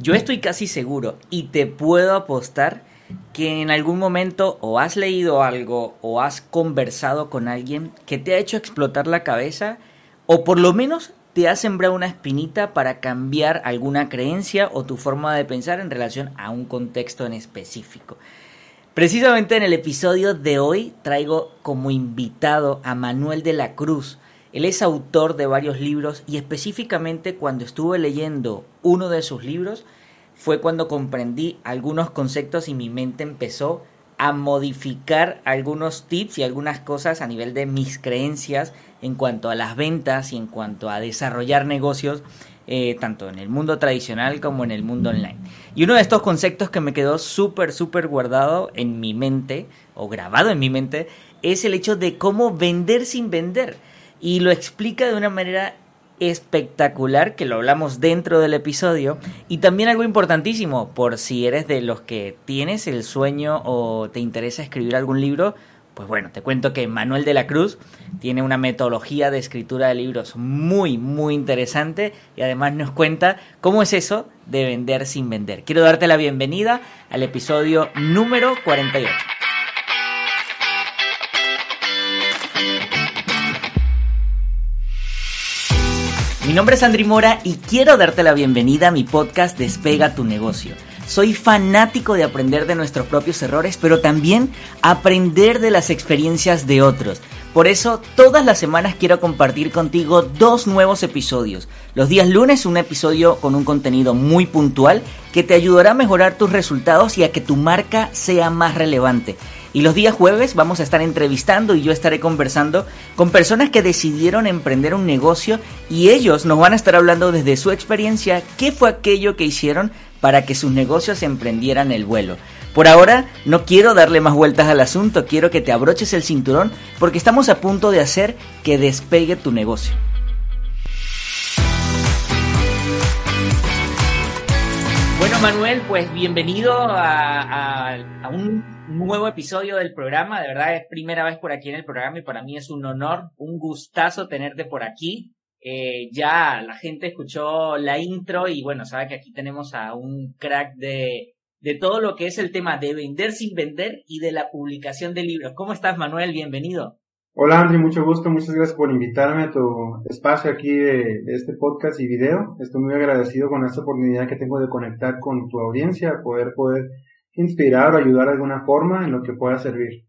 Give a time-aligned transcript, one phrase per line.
[0.00, 2.82] Yo estoy casi seguro y te puedo apostar
[3.32, 8.34] que en algún momento o has leído algo o has conversado con alguien que te
[8.34, 9.78] ha hecho explotar la cabeza
[10.26, 14.96] o por lo menos te ha sembrado una espinita para cambiar alguna creencia o tu
[14.96, 18.18] forma de pensar en relación a un contexto en específico.
[18.94, 24.18] Precisamente en el episodio de hoy traigo como invitado a Manuel de la Cruz.
[24.52, 29.84] Él es autor de varios libros y específicamente cuando estuve leyendo uno de sus libros
[30.34, 33.82] fue cuando comprendí algunos conceptos y mi mente empezó
[34.16, 39.54] a modificar algunos tips y algunas cosas a nivel de mis creencias en cuanto a
[39.54, 42.22] las ventas y en cuanto a desarrollar negocios,
[42.66, 45.36] eh, tanto en el mundo tradicional como en el mundo online.
[45.74, 50.08] Y uno de estos conceptos que me quedó súper, súper guardado en mi mente, o
[50.08, 51.08] grabado en mi mente,
[51.42, 53.76] es el hecho de cómo vender sin vender.
[54.20, 55.76] Y lo explica de una manera
[56.20, 59.18] espectacular que lo hablamos dentro del episodio.
[59.48, 64.20] Y también algo importantísimo por si eres de los que tienes el sueño o te
[64.20, 65.54] interesa escribir algún libro
[65.98, 67.76] pues bueno te cuento que Manuel de la Cruz
[68.20, 73.82] tiene una metodología de escritura de libros muy muy interesante y además nos cuenta cómo
[73.82, 75.64] es eso de vender sin vender.
[75.64, 79.08] Quiero darte la bienvenida al episodio número 48
[86.48, 90.24] Mi nombre es Andri Mora y quiero darte la bienvenida a mi podcast Despega tu
[90.24, 90.74] negocio.
[91.06, 96.80] Soy fanático de aprender de nuestros propios errores, pero también aprender de las experiencias de
[96.80, 97.20] otros.
[97.52, 101.68] Por eso, todas las semanas quiero compartir contigo dos nuevos episodios.
[101.94, 105.02] Los días lunes un episodio con un contenido muy puntual
[105.34, 109.36] que te ayudará a mejorar tus resultados y a que tu marca sea más relevante.
[109.72, 113.82] Y los días jueves vamos a estar entrevistando y yo estaré conversando con personas que
[113.82, 115.60] decidieron emprender un negocio
[115.90, 119.92] y ellos nos van a estar hablando desde su experiencia qué fue aquello que hicieron
[120.20, 122.36] para que sus negocios emprendieran el vuelo.
[122.74, 126.72] Por ahora no quiero darle más vueltas al asunto, quiero que te abroches el cinturón
[126.98, 129.94] porque estamos a punto de hacer que despegue tu negocio.
[135.18, 137.98] Bueno Manuel, pues bienvenido a,
[138.30, 140.40] un nuevo episodio del programa.
[140.40, 142.84] De verdad es primera vez por aquí en el programa y para mí es un
[142.86, 145.34] honor, un gustazo tenerte por aquí.
[145.60, 150.34] Eh, ya la gente escuchó la intro y bueno, sabe que aquí tenemos a un
[150.38, 154.30] crack de, de todo lo que es el tema de vender sin vender y de
[154.30, 155.52] la publicación de libros.
[155.56, 156.30] ¿Cómo estás, Manuel?
[156.30, 157.00] Bienvenido.
[157.40, 158.30] Hola, Andri, mucho gusto.
[158.30, 162.56] Muchas gracias por invitarme a tu espacio aquí de, este podcast y video.
[162.58, 166.88] Estoy muy agradecido con esta oportunidad que tengo de conectar con tu audiencia, poder poder
[167.34, 170.02] inspirar o ayudar de alguna forma en lo que pueda servir.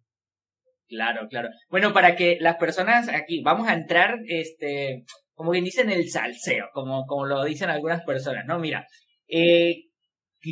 [0.87, 1.49] Claro, claro.
[1.69, 5.03] Bueno, para que las personas aquí, vamos a entrar, este,
[5.35, 8.57] como bien dicen, el salseo, como, como lo dicen algunas personas, ¿no?
[8.57, 8.87] Mira,
[9.27, 9.75] eh,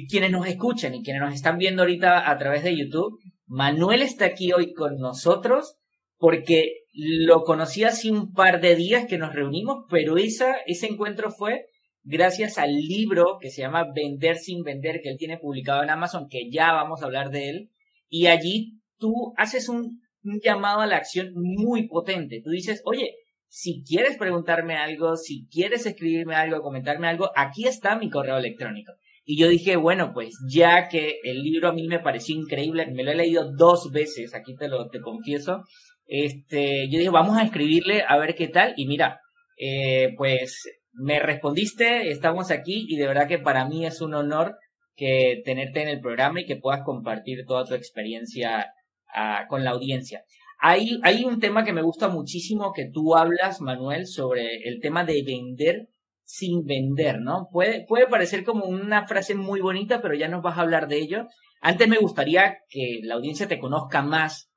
[0.08, 3.18] quienes nos escuchan y quienes nos están viendo ahorita a través de YouTube,
[3.48, 5.74] Manuel está aquí hoy con nosotros
[6.18, 11.32] porque lo conocí hace un par de días que nos reunimos, pero esa, ese encuentro
[11.32, 11.66] fue
[12.04, 16.28] gracias al libro que se llama Vender sin vender que él tiene publicado en Amazon,
[16.30, 17.70] que ya vamos a hablar de él.
[18.10, 20.02] Y allí tú haces un,
[20.44, 22.42] llamado a la acción muy potente.
[22.44, 23.14] Tú dices, oye,
[23.48, 28.94] si quieres preguntarme algo, si quieres escribirme algo, comentarme algo, aquí está mi correo electrónico.
[29.24, 33.04] Y yo dije, bueno, pues ya que el libro a mí me pareció increíble, me
[33.04, 35.64] lo he leído dos veces, aquí te lo te confieso,
[36.08, 38.74] este, yo dije, vamos a escribirle a ver qué tal.
[38.78, 39.20] Y mira,
[39.58, 40.64] eh, pues
[40.94, 44.58] me respondiste, estamos aquí y de verdad que para mí es un honor
[44.96, 48.74] que tenerte en el programa y que puedas compartir toda tu experiencia
[49.14, 50.24] ah, con la audiencia.
[50.60, 55.04] Hay, hay un tema que me gusta muchísimo que tú hablas, Manuel, sobre el tema
[55.04, 55.90] de vender
[56.28, 57.48] sin vender, ¿no?
[57.52, 60.98] Puede, puede parecer como una frase muy bonita, pero ya nos vas a hablar de
[60.98, 61.28] ello.
[61.62, 64.50] Antes me gustaría que la audiencia te conozca más.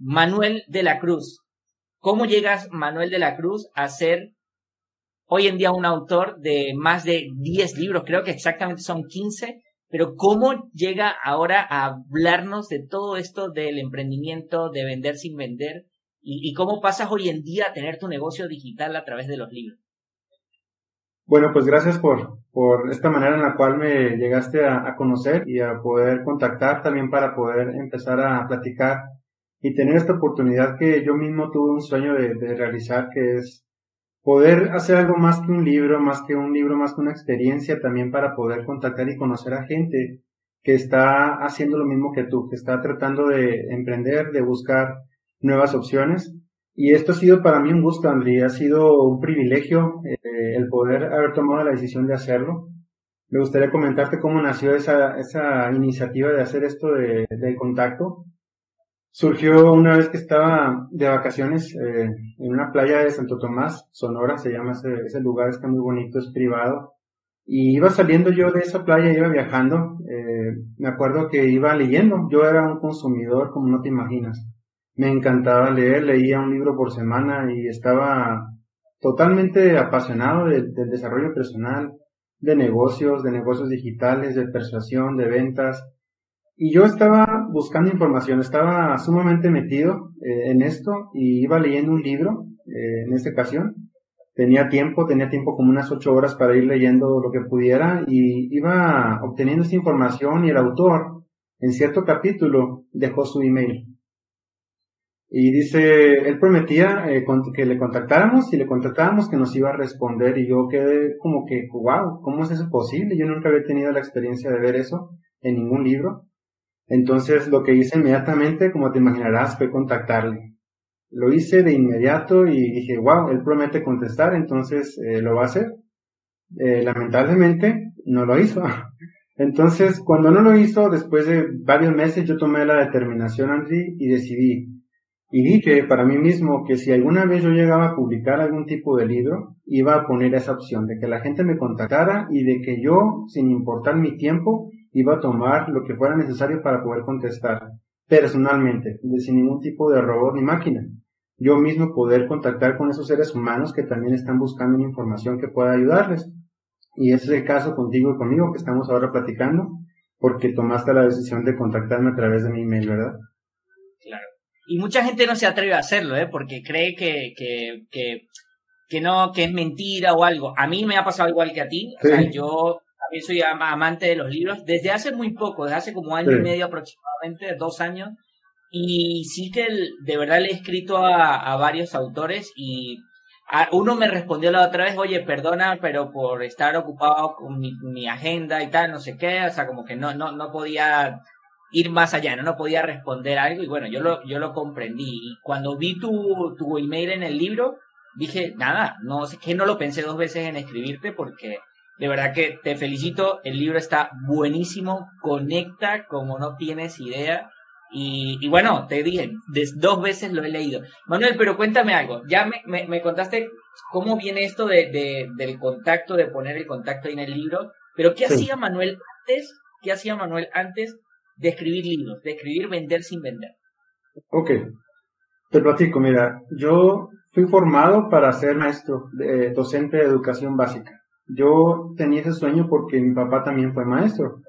[0.00, 1.40] Manuel de la Cruz.
[1.98, 4.32] ¿Cómo llegas, Manuel de la Cruz, a ser
[5.26, 9.62] hoy en día un autor de más de 10 libros, creo que exactamente son 15,
[9.88, 15.84] pero ¿cómo llega ahora a hablarnos de todo esto del emprendimiento, de vender sin vender?
[16.22, 19.50] ¿Y, cómo pasas hoy en día a tener tu negocio digital a través de los
[19.52, 19.78] libros?
[21.24, 25.60] Bueno, pues gracias por, por esta manera en la cual me llegaste a, conocer y
[25.60, 28.98] a poder contactar también para poder empezar a platicar
[29.60, 33.64] y tener esta oportunidad que yo mismo tuve un sueño de realizar, que es
[34.22, 37.80] poder hacer algo más que un libro, más que un libro, más que una experiencia
[37.80, 40.20] también para poder contactar y conocer a gente
[40.62, 44.94] que está haciendo lo mismo que tú, que está tratando de emprender, de buscar
[45.40, 46.34] nuevas opciones.
[46.74, 50.68] Y esto ha sido para mí un gusto, André, ha sido un privilegio eh, el
[50.68, 52.68] poder haber tomado la decisión de hacerlo.
[53.30, 58.24] me gustaría comentarte cómo nació esa, esa iniciativa de hacer esto de, del contacto.
[59.12, 64.38] Surgió una vez que estaba de vacaciones eh, en una playa de Santo Tomás, Sonora,
[64.38, 66.94] se llama ese, lugar, está muy bonito, es privado.
[67.44, 69.98] Y iba saliendo yo de esa playa, iba viajando.
[70.08, 72.28] Eh, me acuerdo que iba leyendo.
[72.30, 74.46] Yo era un consumidor como no te imaginas.
[74.94, 78.46] Me encantaba leer, leía un libro por semana y estaba
[79.00, 81.94] totalmente apasionado del desarrollo personal,
[82.38, 85.84] de negocios, de negocios digitales, de persuasión, de ventas.
[86.56, 92.02] Y yo estaba buscando información, estaba sumamente metido eh, en esto y iba leyendo un
[92.02, 93.74] libro eh, en esta ocasión.
[94.34, 98.56] Tenía tiempo, tenía tiempo como unas ocho horas para ir leyendo lo que pudiera y
[98.56, 101.24] iba obteniendo esta información y el autor
[101.58, 103.86] en cierto capítulo dejó su email.
[105.32, 107.24] Y dice, él prometía eh,
[107.54, 111.46] que le contactáramos y le contactáramos que nos iba a responder y yo quedé como
[111.46, 113.16] que, wow, ¿cómo es eso posible?
[113.16, 115.10] Yo nunca había tenido la experiencia de ver eso
[115.40, 116.24] en ningún libro.
[116.90, 120.56] Entonces lo que hice inmediatamente, como te imaginarás, fue contactarle.
[121.10, 125.46] Lo hice de inmediato y dije, wow, él promete contestar, entonces eh, lo va a
[125.46, 125.72] hacer.
[126.58, 128.62] Eh, lamentablemente no lo hizo.
[129.36, 134.08] Entonces, cuando no lo hizo, después de varios meses, yo tomé la determinación, Andri, y
[134.08, 134.80] decidí,
[135.32, 138.96] y dije para mí mismo que si alguna vez yo llegaba a publicar algún tipo
[138.96, 142.60] de libro, iba a poner esa opción de que la gente me contactara y de
[142.60, 147.04] que yo, sin importar mi tiempo, iba a tomar lo que fuera necesario para poder
[147.04, 147.70] contestar
[148.08, 150.82] personalmente, sin ningún tipo de robot ni máquina.
[151.38, 155.48] Yo mismo poder contactar con esos seres humanos que también están buscando una información que
[155.48, 156.28] pueda ayudarles.
[156.96, 159.68] Y ese es el caso contigo y conmigo que estamos ahora platicando,
[160.18, 163.14] porque tomaste la decisión de contactarme a través de mi email, ¿verdad?
[164.66, 166.28] Y mucha gente no se atreve a hacerlo, ¿eh?
[166.30, 168.26] Porque cree que, que, que,
[168.88, 170.52] que no, que es mentira o algo.
[170.56, 171.94] A mí me ha pasado igual que a ti.
[171.98, 175.92] O sea, yo también soy amante de los libros desde hace muy poco, desde hace
[175.92, 178.10] como año y medio aproximadamente, dos años.
[178.70, 179.66] Y sí que
[180.04, 182.98] de verdad le he escrito a, a varios autores y
[183.48, 187.72] a, uno me respondió la otra vez, oye, perdona, pero por estar ocupado con mi,
[187.82, 191.20] mi, agenda y tal, no sé qué, o sea, como que no, no, no podía
[191.72, 192.44] ir más allá, ¿no?
[192.44, 195.10] No podía responder algo y bueno, yo lo, yo lo comprendí.
[195.10, 197.78] Y cuando vi tu, tu email en el libro,
[198.14, 201.58] dije, nada, no sé que no lo pensé dos veces en escribirte porque
[202.00, 207.50] de verdad que te felicito, el libro está buenísimo, conecta como no tienes idea.
[207.92, 209.30] Y, y bueno, te dije,
[209.76, 210.80] dos veces lo he leído.
[211.06, 213.48] Manuel, pero cuéntame algo, ya me, me, me contaste
[213.92, 217.70] cómo viene esto de, de, del contacto, de poner el contacto ahí en el libro,
[217.94, 219.56] pero ¿qué hacía Manuel antes?
[219.82, 220.96] ¿Qué hacía Manuel antes
[221.40, 223.50] de escribir libros, de escribir vender sin vender.
[224.28, 224.50] Ok,
[225.50, 230.99] te platico, mira, yo fui formado para ser maestro, de, docente de educación básica.
[231.36, 234.42] Yo tenía ese sueño porque mi papá también fue maestro.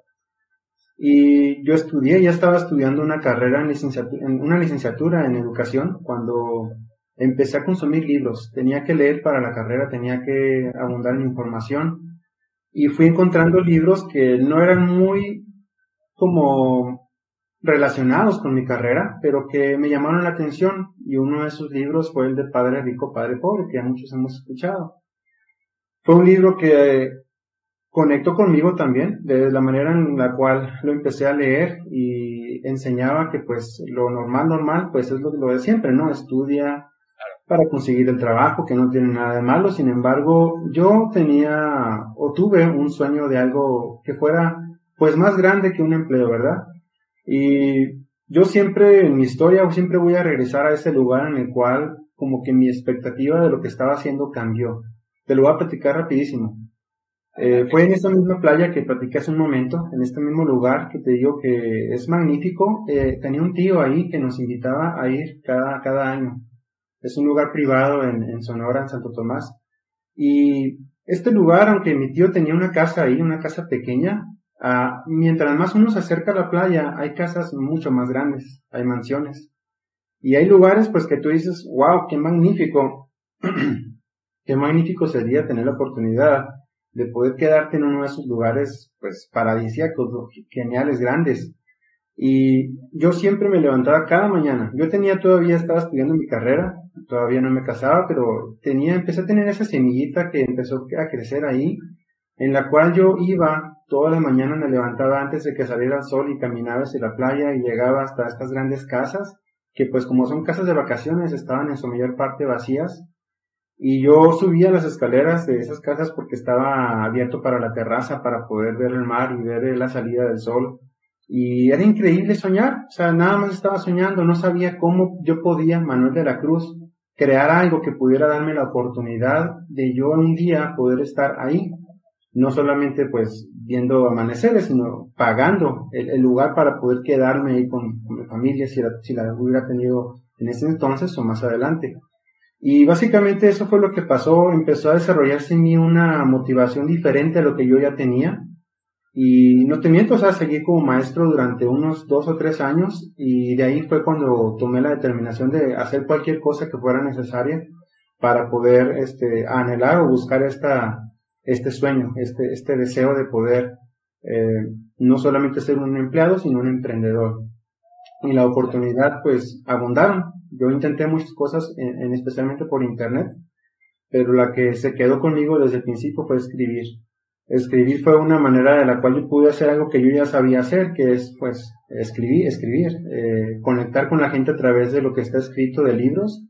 [0.97, 5.97] Y yo estudié, ya estaba estudiando una carrera en licenciatura, en una licenciatura en educación
[6.03, 6.69] cuando
[7.15, 8.51] empecé a consumir libros.
[8.53, 12.19] Tenía que leer para la carrera, tenía que abundar en información.
[12.71, 15.45] Y fui encontrando libros que no eran muy
[16.13, 17.09] como
[17.61, 22.11] relacionados con mi carrera, pero que me llamaron la atención y uno de esos libros
[22.11, 25.00] fue el de Padre Rico, Padre Pobre, que ya muchos hemos escuchado.
[26.03, 27.09] Fue un libro que
[27.89, 33.29] conectó conmigo también, de la manera en la cual lo empecé a leer y enseñaba
[33.29, 36.09] que pues lo normal, normal, pues es lo, lo de siempre, ¿no?
[36.09, 36.87] Estudia
[37.51, 42.31] para conseguir el trabajo, que no tiene nada de malo, sin embargo, yo tenía o
[42.31, 44.57] tuve un sueño de algo que fuera
[44.97, 46.63] pues más grande que un empleo, ¿verdad?
[47.25, 51.49] Y yo siempre en mi historia siempre voy a regresar a ese lugar en el
[51.49, 54.83] cual como que mi expectativa de lo que estaba haciendo cambió.
[55.31, 56.57] Te lo voy a platicar rapidísimo.
[57.37, 60.89] Eh, fue en esta misma playa que platiqué hace un momento, en este mismo lugar
[60.89, 62.83] que te digo que es magnífico.
[62.89, 66.41] Eh, tenía un tío ahí que nos invitaba a ir cada, cada año.
[66.99, 69.55] Es un lugar privado en, en Sonora, en Santo Tomás.
[70.17, 74.25] Y este lugar, aunque mi tío tenía una casa ahí, una casa pequeña,
[74.59, 78.83] Ah, mientras más uno se acerca a la playa, hay casas mucho más grandes, hay
[78.83, 79.49] mansiones.
[80.19, 83.09] Y hay lugares pues que tú dices, wow, qué magnífico,
[84.45, 86.45] qué magnífico sería tener la oportunidad
[86.93, 90.09] de poder quedarte en uno de esos lugares pues paradisíacos,
[90.49, 91.53] geniales, grandes.
[92.15, 94.71] Y yo siempre me levantaba cada mañana.
[94.75, 96.75] Yo tenía todavía, estaba estudiando mi carrera,
[97.07, 101.45] todavía no me casaba, pero tenía, empecé a tener esa semillita que empezó a crecer
[101.45, 101.77] ahí,
[102.37, 106.03] en la cual yo iba Toda la mañana me levantaba antes de que saliera el
[106.03, 109.37] sol y caminaba hacia la playa y llegaba hasta estas grandes casas,
[109.73, 113.03] que pues como son casas de vacaciones estaban en su mayor parte vacías.
[113.83, 118.45] Y yo subía las escaleras de esas casas porque estaba abierto para la terraza, para
[118.45, 120.79] poder ver el mar y ver la salida del sol.
[121.27, 125.79] Y era increíble soñar, o sea, nada más estaba soñando, no sabía cómo yo podía,
[125.79, 126.77] Manuel de la Cruz,
[127.15, 131.71] crear algo que pudiera darme la oportunidad de yo un día poder estar ahí.
[132.33, 138.25] No solamente pues viendo amaneceres, sino pagando el, lugar para poder quedarme ahí con, mi
[138.25, 141.95] familia si si la hubiera tenido en ese entonces o más adelante.
[142.63, 147.39] Y básicamente eso fue lo que pasó, empezó a desarrollarse en mí una motivación diferente
[147.39, 148.39] a lo que yo ya tenía.
[149.13, 153.11] Y no te miento, o sea, seguí como maestro durante unos dos o tres años
[153.17, 157.61] y de ahí fue cuando tomé la determinación de hacer cualquier cosa que fuera necesaria
[158.19, 160.99] para poder este, anhelar o buscar esta,
[161.43, 163.71] este sueño, este, este deseo de poder
[164.23, 164.67] eh,
[164.99, 167.41] no solamente ser un empleado, sino un emprendedor.
[168.21, 170.25] Y la oportunidad, pues, abundaron.
[170.51, 173.27] Yo intenté muchas cosas, en, especialmente por internet,
[174.09, 176.83] pero la que se quedó conmigo desde el principio fue escribir.
[177.47, 180.59] Escribir fue una manera de la cual yo pude hacer algo que yo ya sabía
[180.59, 185.13] hacer, que es, pues, escribir, escribir, eh, conectar con la gente a través de lo
[185.13, 186.45] que está escrito de libros,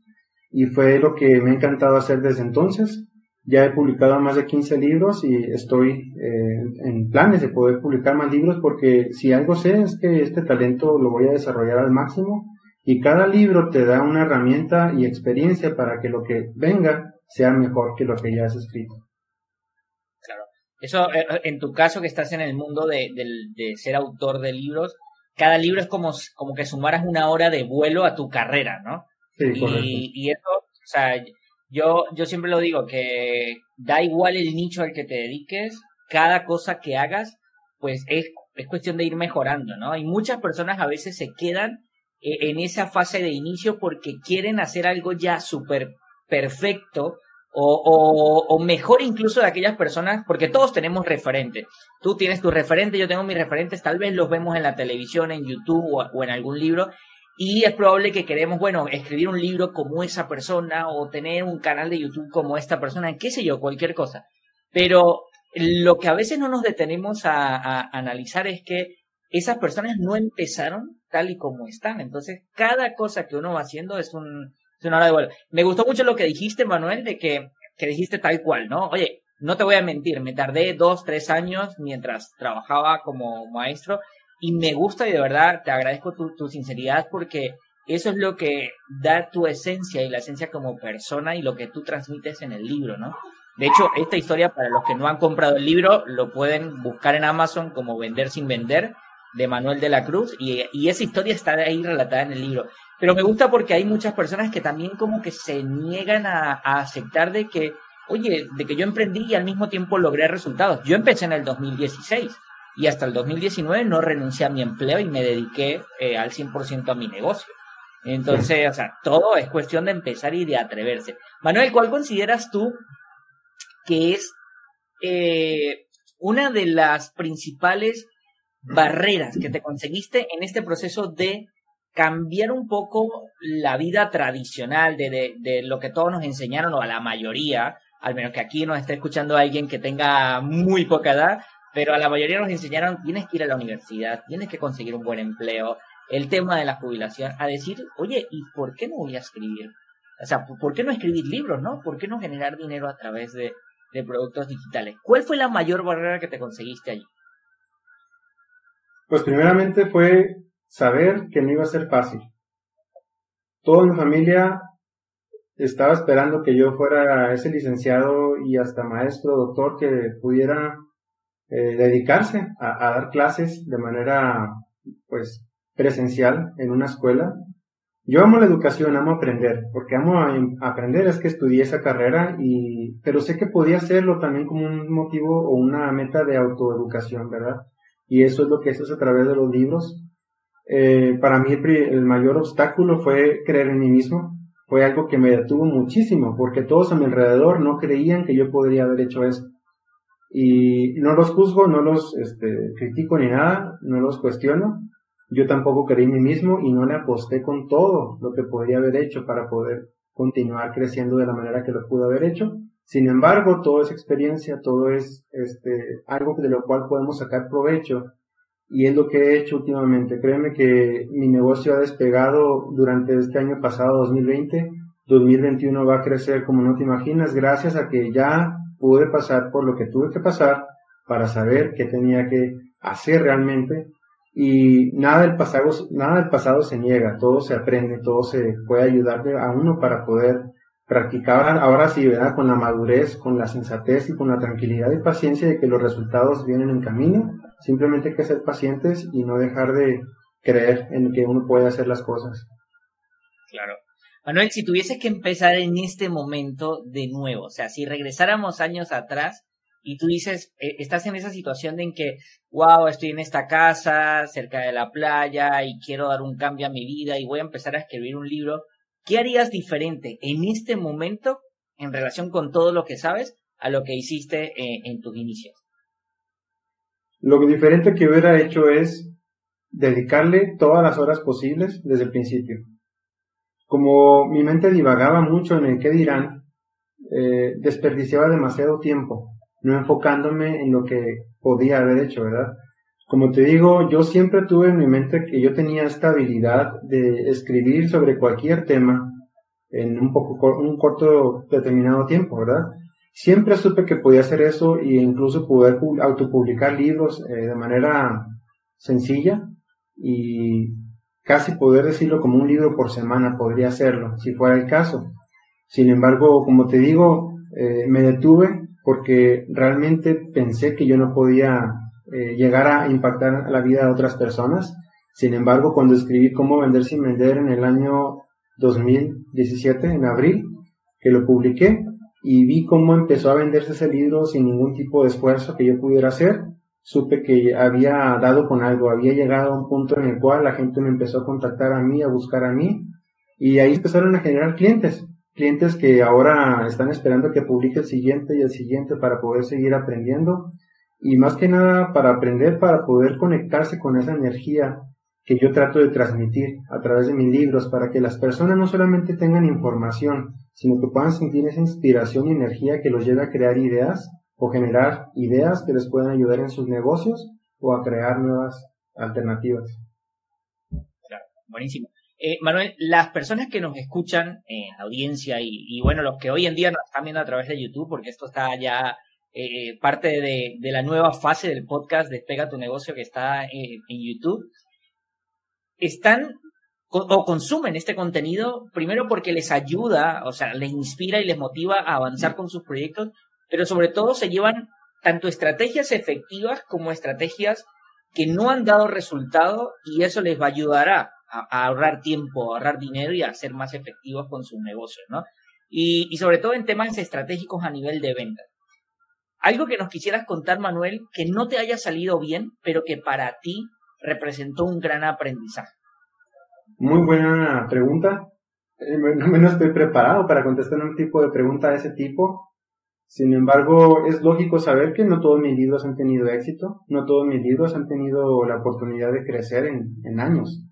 [0.50, 3.08] y fue lo que me ha encantado hacer desde entonces.
[3.44, 8.16] Ya he publicado más de 15 libros y estoy eh, en planes de poder publicar
[8.16, 11.90] más libros porque si algo sé es que este talento lo voy a desarrollar al
[11.90, 12.51] máximo
[12.84, 17.50] y cada libro te da una herramienta y experiencia para que lo que venga sea
[17.50, 18.94] mejor que lo que ya has escrito.
[20.24, 20.42] Claro.
[20.80, 23.10] Eso, eh, en tu caso que estás en el mundo de,
[23.76, 24.94] ser autor de libros,
[25.36, 29.04] cada libro es como, como que sumaras una hora de vuelo a tu carrera, ¿no?
[29.38, 31.24] Sí, y, y eso, o sea,
[31.70, 36.44] yo, yo siempre lo digo, que da igual el nicho al que te dediques, cada
[36.44, 37.38] cosa que hagas,
[37.78, 39.96] pues es, es cuestión de ir mejorando, ¿no?
[39.96, 41.86] Y muchas personas a veces se quedan
[42.22, 45.94] en esa fase de inicio porque quieren hacer algo ya súper
[46.28, 47.18] perfecto
[47.54, 51.66] o, mejor incluso de aquellas personas, porque todos tenemos referentes.
[52.00, 55.30] Tú tienes tu referente, yo tengo mis referentes, tal vez los vemos en la televisión,
[55.32, 56.88] en YouTube o, o en algún libro,
[57.36, 61.58] y es probable que queremos, bueno, escribir un libro como esa persona o tener un
[61.58, 64.24] canal de YouTube como esta persona, qué sé yo, cualquier cosa.
[64.70, 65.24] Pero
[65.54, 68.96] lo que a veces no nos detenemos a, analizar es que
[69.30, 72.00] esas personas no empezaron tal y como están.
[72.00, 75.28] Entonces, cada cosa que uno va haciendo es, un, es una hora de vuelo.
[75.50, 78.88] Me gustó mucho lo que dijiste, Manuel, de que, que dijiste tal cual, ¿no?
[78.88, 84.00] Oye, no te voy a mentir, me tardé dos, tres años mientras trabajaba como maestro
[84.40, 87.54] y me gusta y de verdad te agradezco tu, tu sinceridad porque
[87.86, 91.66] eso es lo que da tu esencia y la esencia como persona y lo que
[91.66, 93.16] tú transmites en el libro, ¿no?
[93.56, 97.14] De hecho, esta historia, para los que no han comprado el libro, lo pueden buscar
[97.16, 98.94] en Amazon como Vender sin Vender,
[99.34, 102.68] de Manuel de la Cruz, y, y, esa historia está ahí relatada en el libro.
[103.00, 106.80] Pero me gusta porque hay muchas personas que también como que se niegan a, a
[106.80, 107.74] aceptar de que,
[108.08, 110.80] oye, de que yo emprendí y al mismo tiempo logré resultados.
[110.84, 112.32] Yo empecé en el 2016
[112.76, 116.90] y hasta el 2019 no renuncié a mi empleo y me dediqué eh, al 100%
[116.90, 117.52] a mi negocio.
[118.04, 121.16] Entonces, o sea, todo es cuestión de empezar y de atreverse.
[121.42, 122.72] Manuel, ¿cuál consideras tú
[123.84, 124.32] que es
[125.02, 125.86] eh,
[126.18, 128.06] una de las principales
[128.62, 131.48] barreras que te conseguiste en este proceso de
[131.94, 136.86] cambiar un poco la vida tradicional de, de, lo que todos nos enseñaron, o a
[136.86, 141.42] la mayoría, al menos que aquí nos esté escuchando alguien que tenga muy poca edad,
[141.74, 144.94] pero a la mayoría nos enseñaron, tienes que ir a la universidad, tienes que conseguir
[144.94, 145.76] un buen empleo,
[146.08, 149.70] el tema de la jubilación, a decir, oye, ¿y por qué no voy a escribir?
[150.22, 151.80] O sea, ¿por qué no escribir libros, no?
[151.82, 153.52] ¿Por qué no generar dinero a través de,
[153.92, 154.96] de productos digitales?
[155.02, 157.04] ¿Cuál fue la mayor barrera que te conseguiste allí?
[159.12, 162.22] Pues primeramente fue saber que no iba a ser fácil.
[163.62, 164.62] Toda mi familia
[165.54, 170.78] estaba esperando que yo fuera ese licenciado y hasta maestro, doctor, que pudiera
[171.50, 174.48] eh, dedicarse a, dar clases de manera
[175.06, 177.34] pues presencial en una escuela.
[178.04, 180.24] Yo amo la educación, amo aprender, porque amo
[180.62, 184.90] aprender, es que estudié esa carrera y, pero sé que podía hacerlo también como un
[184.90, 187.66] motivo o una meta de autoeducación, ¿verdad?
[188.14, 189.98] Y eso es lo que es a través de los libros.
[190.66, 195.30] Eh, para mí el mayor obstáculo fue creer en mí mismo, fue algo que me
[195.30, 199.46] detuvo muchísimo, porque todos a mi alrededor no creían que yo podría haber hecho esto.
[200.30, 204.82] Y no los juzgo, no los este, critico ni nada, no los cuestiono.
[205.30, 208.76] Yo tampoco creí en mí mismo y no le aposté con todo lo que podría
[208.76, 212.58] haber hecho para poder continuar creciendo de la manera que lo pudo haber hecho.
[212.84, 218.04] Sin embargo, toda esa experiencia, todo es este, algo de lo cual podemos sacar provecho.
[218.68, 220.20] Y es lo que he hecho últimamente.
[220.20, 224.70] Créeme que mi negocio ha despegado durante este año pasado, 2020,
[225.06, 229.64] 2021 va a crecer como no te imaginas gracias a que ya pude pasar por
[229.64, 230.66] lo que tuve que pasar
[231.06, 233.88] para saber qué tenía que hacer realmente.
[234.34, 238.84] Y nada del pasado, nada del pasado se niega, todo se aprende, todo se puede
[238.84, 240.40] ayudar a uno para poder
[240.86, 242.34] practicar ahora sí, ¿verdad?
[242.34, 245.80] Con la madurez, con la sensatez y con la tranquilidad y paciencia de que los
[245.80, 247.30] resultados vienen en camino.
[247.60, 250.00] Simplemente hay que ser pacientes y no dejar de
[250.42, 252.46] creer en que uno puede hacer las cosas.
[253.50, 253.74] Claro.
[254.24, 258.92] Manuel, si tuvieses que empezar en este momento de nuevo, o sea, si regresáramos años
[258.92, 259.44] atrás
[259.82, 262.18] y tú dices, eh, estás en esa situación de en que,
[262.50, 266.70] wow, estoy en esta casa, cerca de la playa y quiero dar un cambio a
[266.70, 268.62] mi vida y voy a empezar a escribir un libro,
[269.04, 271.40] ¿qué harías diferente en este momento
[271.76, 275.56] en relación con todo lo que sabes a lo que hiciste eh, en tus inicios?
[277.20, 279.08] Lo diferente que hubiera hecho es
[279.70, 282.56] dedicarle todas las horas posibles desde el principio.
[283.66, 286.42] Como mi mente divagaba mucho en el qué dirán,
[287.10, 289.30] eh, desperdiciaba demasiado tiempo,
[289.62, 292.54] no enfocándome en lo que podía haber hecho, ¿verdad?
[293.12, 297.28] Como te digo, yo siempre tuve en mi mente que yo tenía esta habilidad de
[297.28, 299.12] escribir sobre cualquier tema
[299.68, 302.70] en un poco un corto determinado tiempo, ¿verdad?
[303.12, 308.28] Siempre supe que podía hacer eso e incluso poder autopublicar libros eh, de manera
[308.78, 309.46] sencilla
[309.94, 310.72] y
[311.22, 315.12] casi poder decirlo como un libro por semana podría hacerlo, si fuera el caso.
[315.66, 321.74] Sin embargo, como te digo, eh, me detuve porque realmente pensé que yo no podía
[322.12, 324.74] eh, llegar a impactar la vida de otras personas.
[325.14, 328.18] Sin embargo, cuando escribí Cómo vender sin vender en el año
[328.58, 330.44] 2017, en abril,
[331.00, 331.84] que lo publiqué,
[332.22, 335.80] y vi cómo empezó a venderse ese libro sin ningún tipo de esfuerzo que yo
[335.80, 336.44] pudiera hacer,
[336.82, 340.52] supe que había dado con algo, había llegado a un punto en el cual la
[340.52, 342.86] gente me empezó a contactar a mí, a buscar a mí,
[343.38, 345.04] y ahí empezaron a generar clientes,
[345.34, 349.74] clientes que ahora están esperando que publique el siguiente y el siguiente para poder seguir
[349.74, 350.52] aprendiendo,
[351.02, 354.80] y más que nada para aprender, para poder conectarse con esa energía
[355.24, 358.66] que yo trato de transmitir a través de mis libros, para que las personas no
[358.66, 363.30] solamente tengan información, sino que puedan sentir esa inspiración y energía que los lleve a
[363.30, 368.18] crear ideas o generar ideas que les puedan ayudar en sus negocios o a crear
[368.18, 369.78] nuevas alternativas.
[370.70, 371.88] Claro, buenísimo.
[372.18, 376.54] Eh, Manuel, las personas que nos escuchan en audiencia y, bueno, los que hoy en
[376.54, 378.96] día nos están viendo a través de YouTube, porque esto está ya
[379.32, 384.50] eh, parte de, la nueva fase del podcast Despega tu negocio que está en YouTube,
[385.78, 386.38] están
[386.94, 391.76] o consumen este contenido primero porque les ayuda, o sea, les inspira y les motiva
[391.80, 393.08] a avanzar con sus proyectos,
[393.48, 394.68] pero sobre todo se llevan
[395.02, 397.64] tanto estrategias efectivas como estrategias
[398.12, 401.10] que no han dado resultado y eso les va a ayudar a,
[401.50, 405.24] ahorrar tiempo, a ahorrar dinero y a ser más efectivos con sus negocios, ¿no?
[405.70, 408.42] Y, y sobre todo en temas estratégicos a nivel de venta.
[409.42, 413.34] Algo que nos quisieras contar, Manuel, que no te haya salido bien, pero que para
[413.42, 413.64] ti
[414.00, 415.72] representó un gran aprendizaje.
[416.78, 418.28] Muy buena pregunta.
[418.78, 422.52] Eh, no, no estoy preparado para contestar un tipo de pregunta de ese tipo.
[423.06, 427.26] Sin embargo, es lógico saber que no todos mis libros han tenido éxito, no todos
[427.26, 430.66] mis libros han tenido la oportunidad de crecer en, años.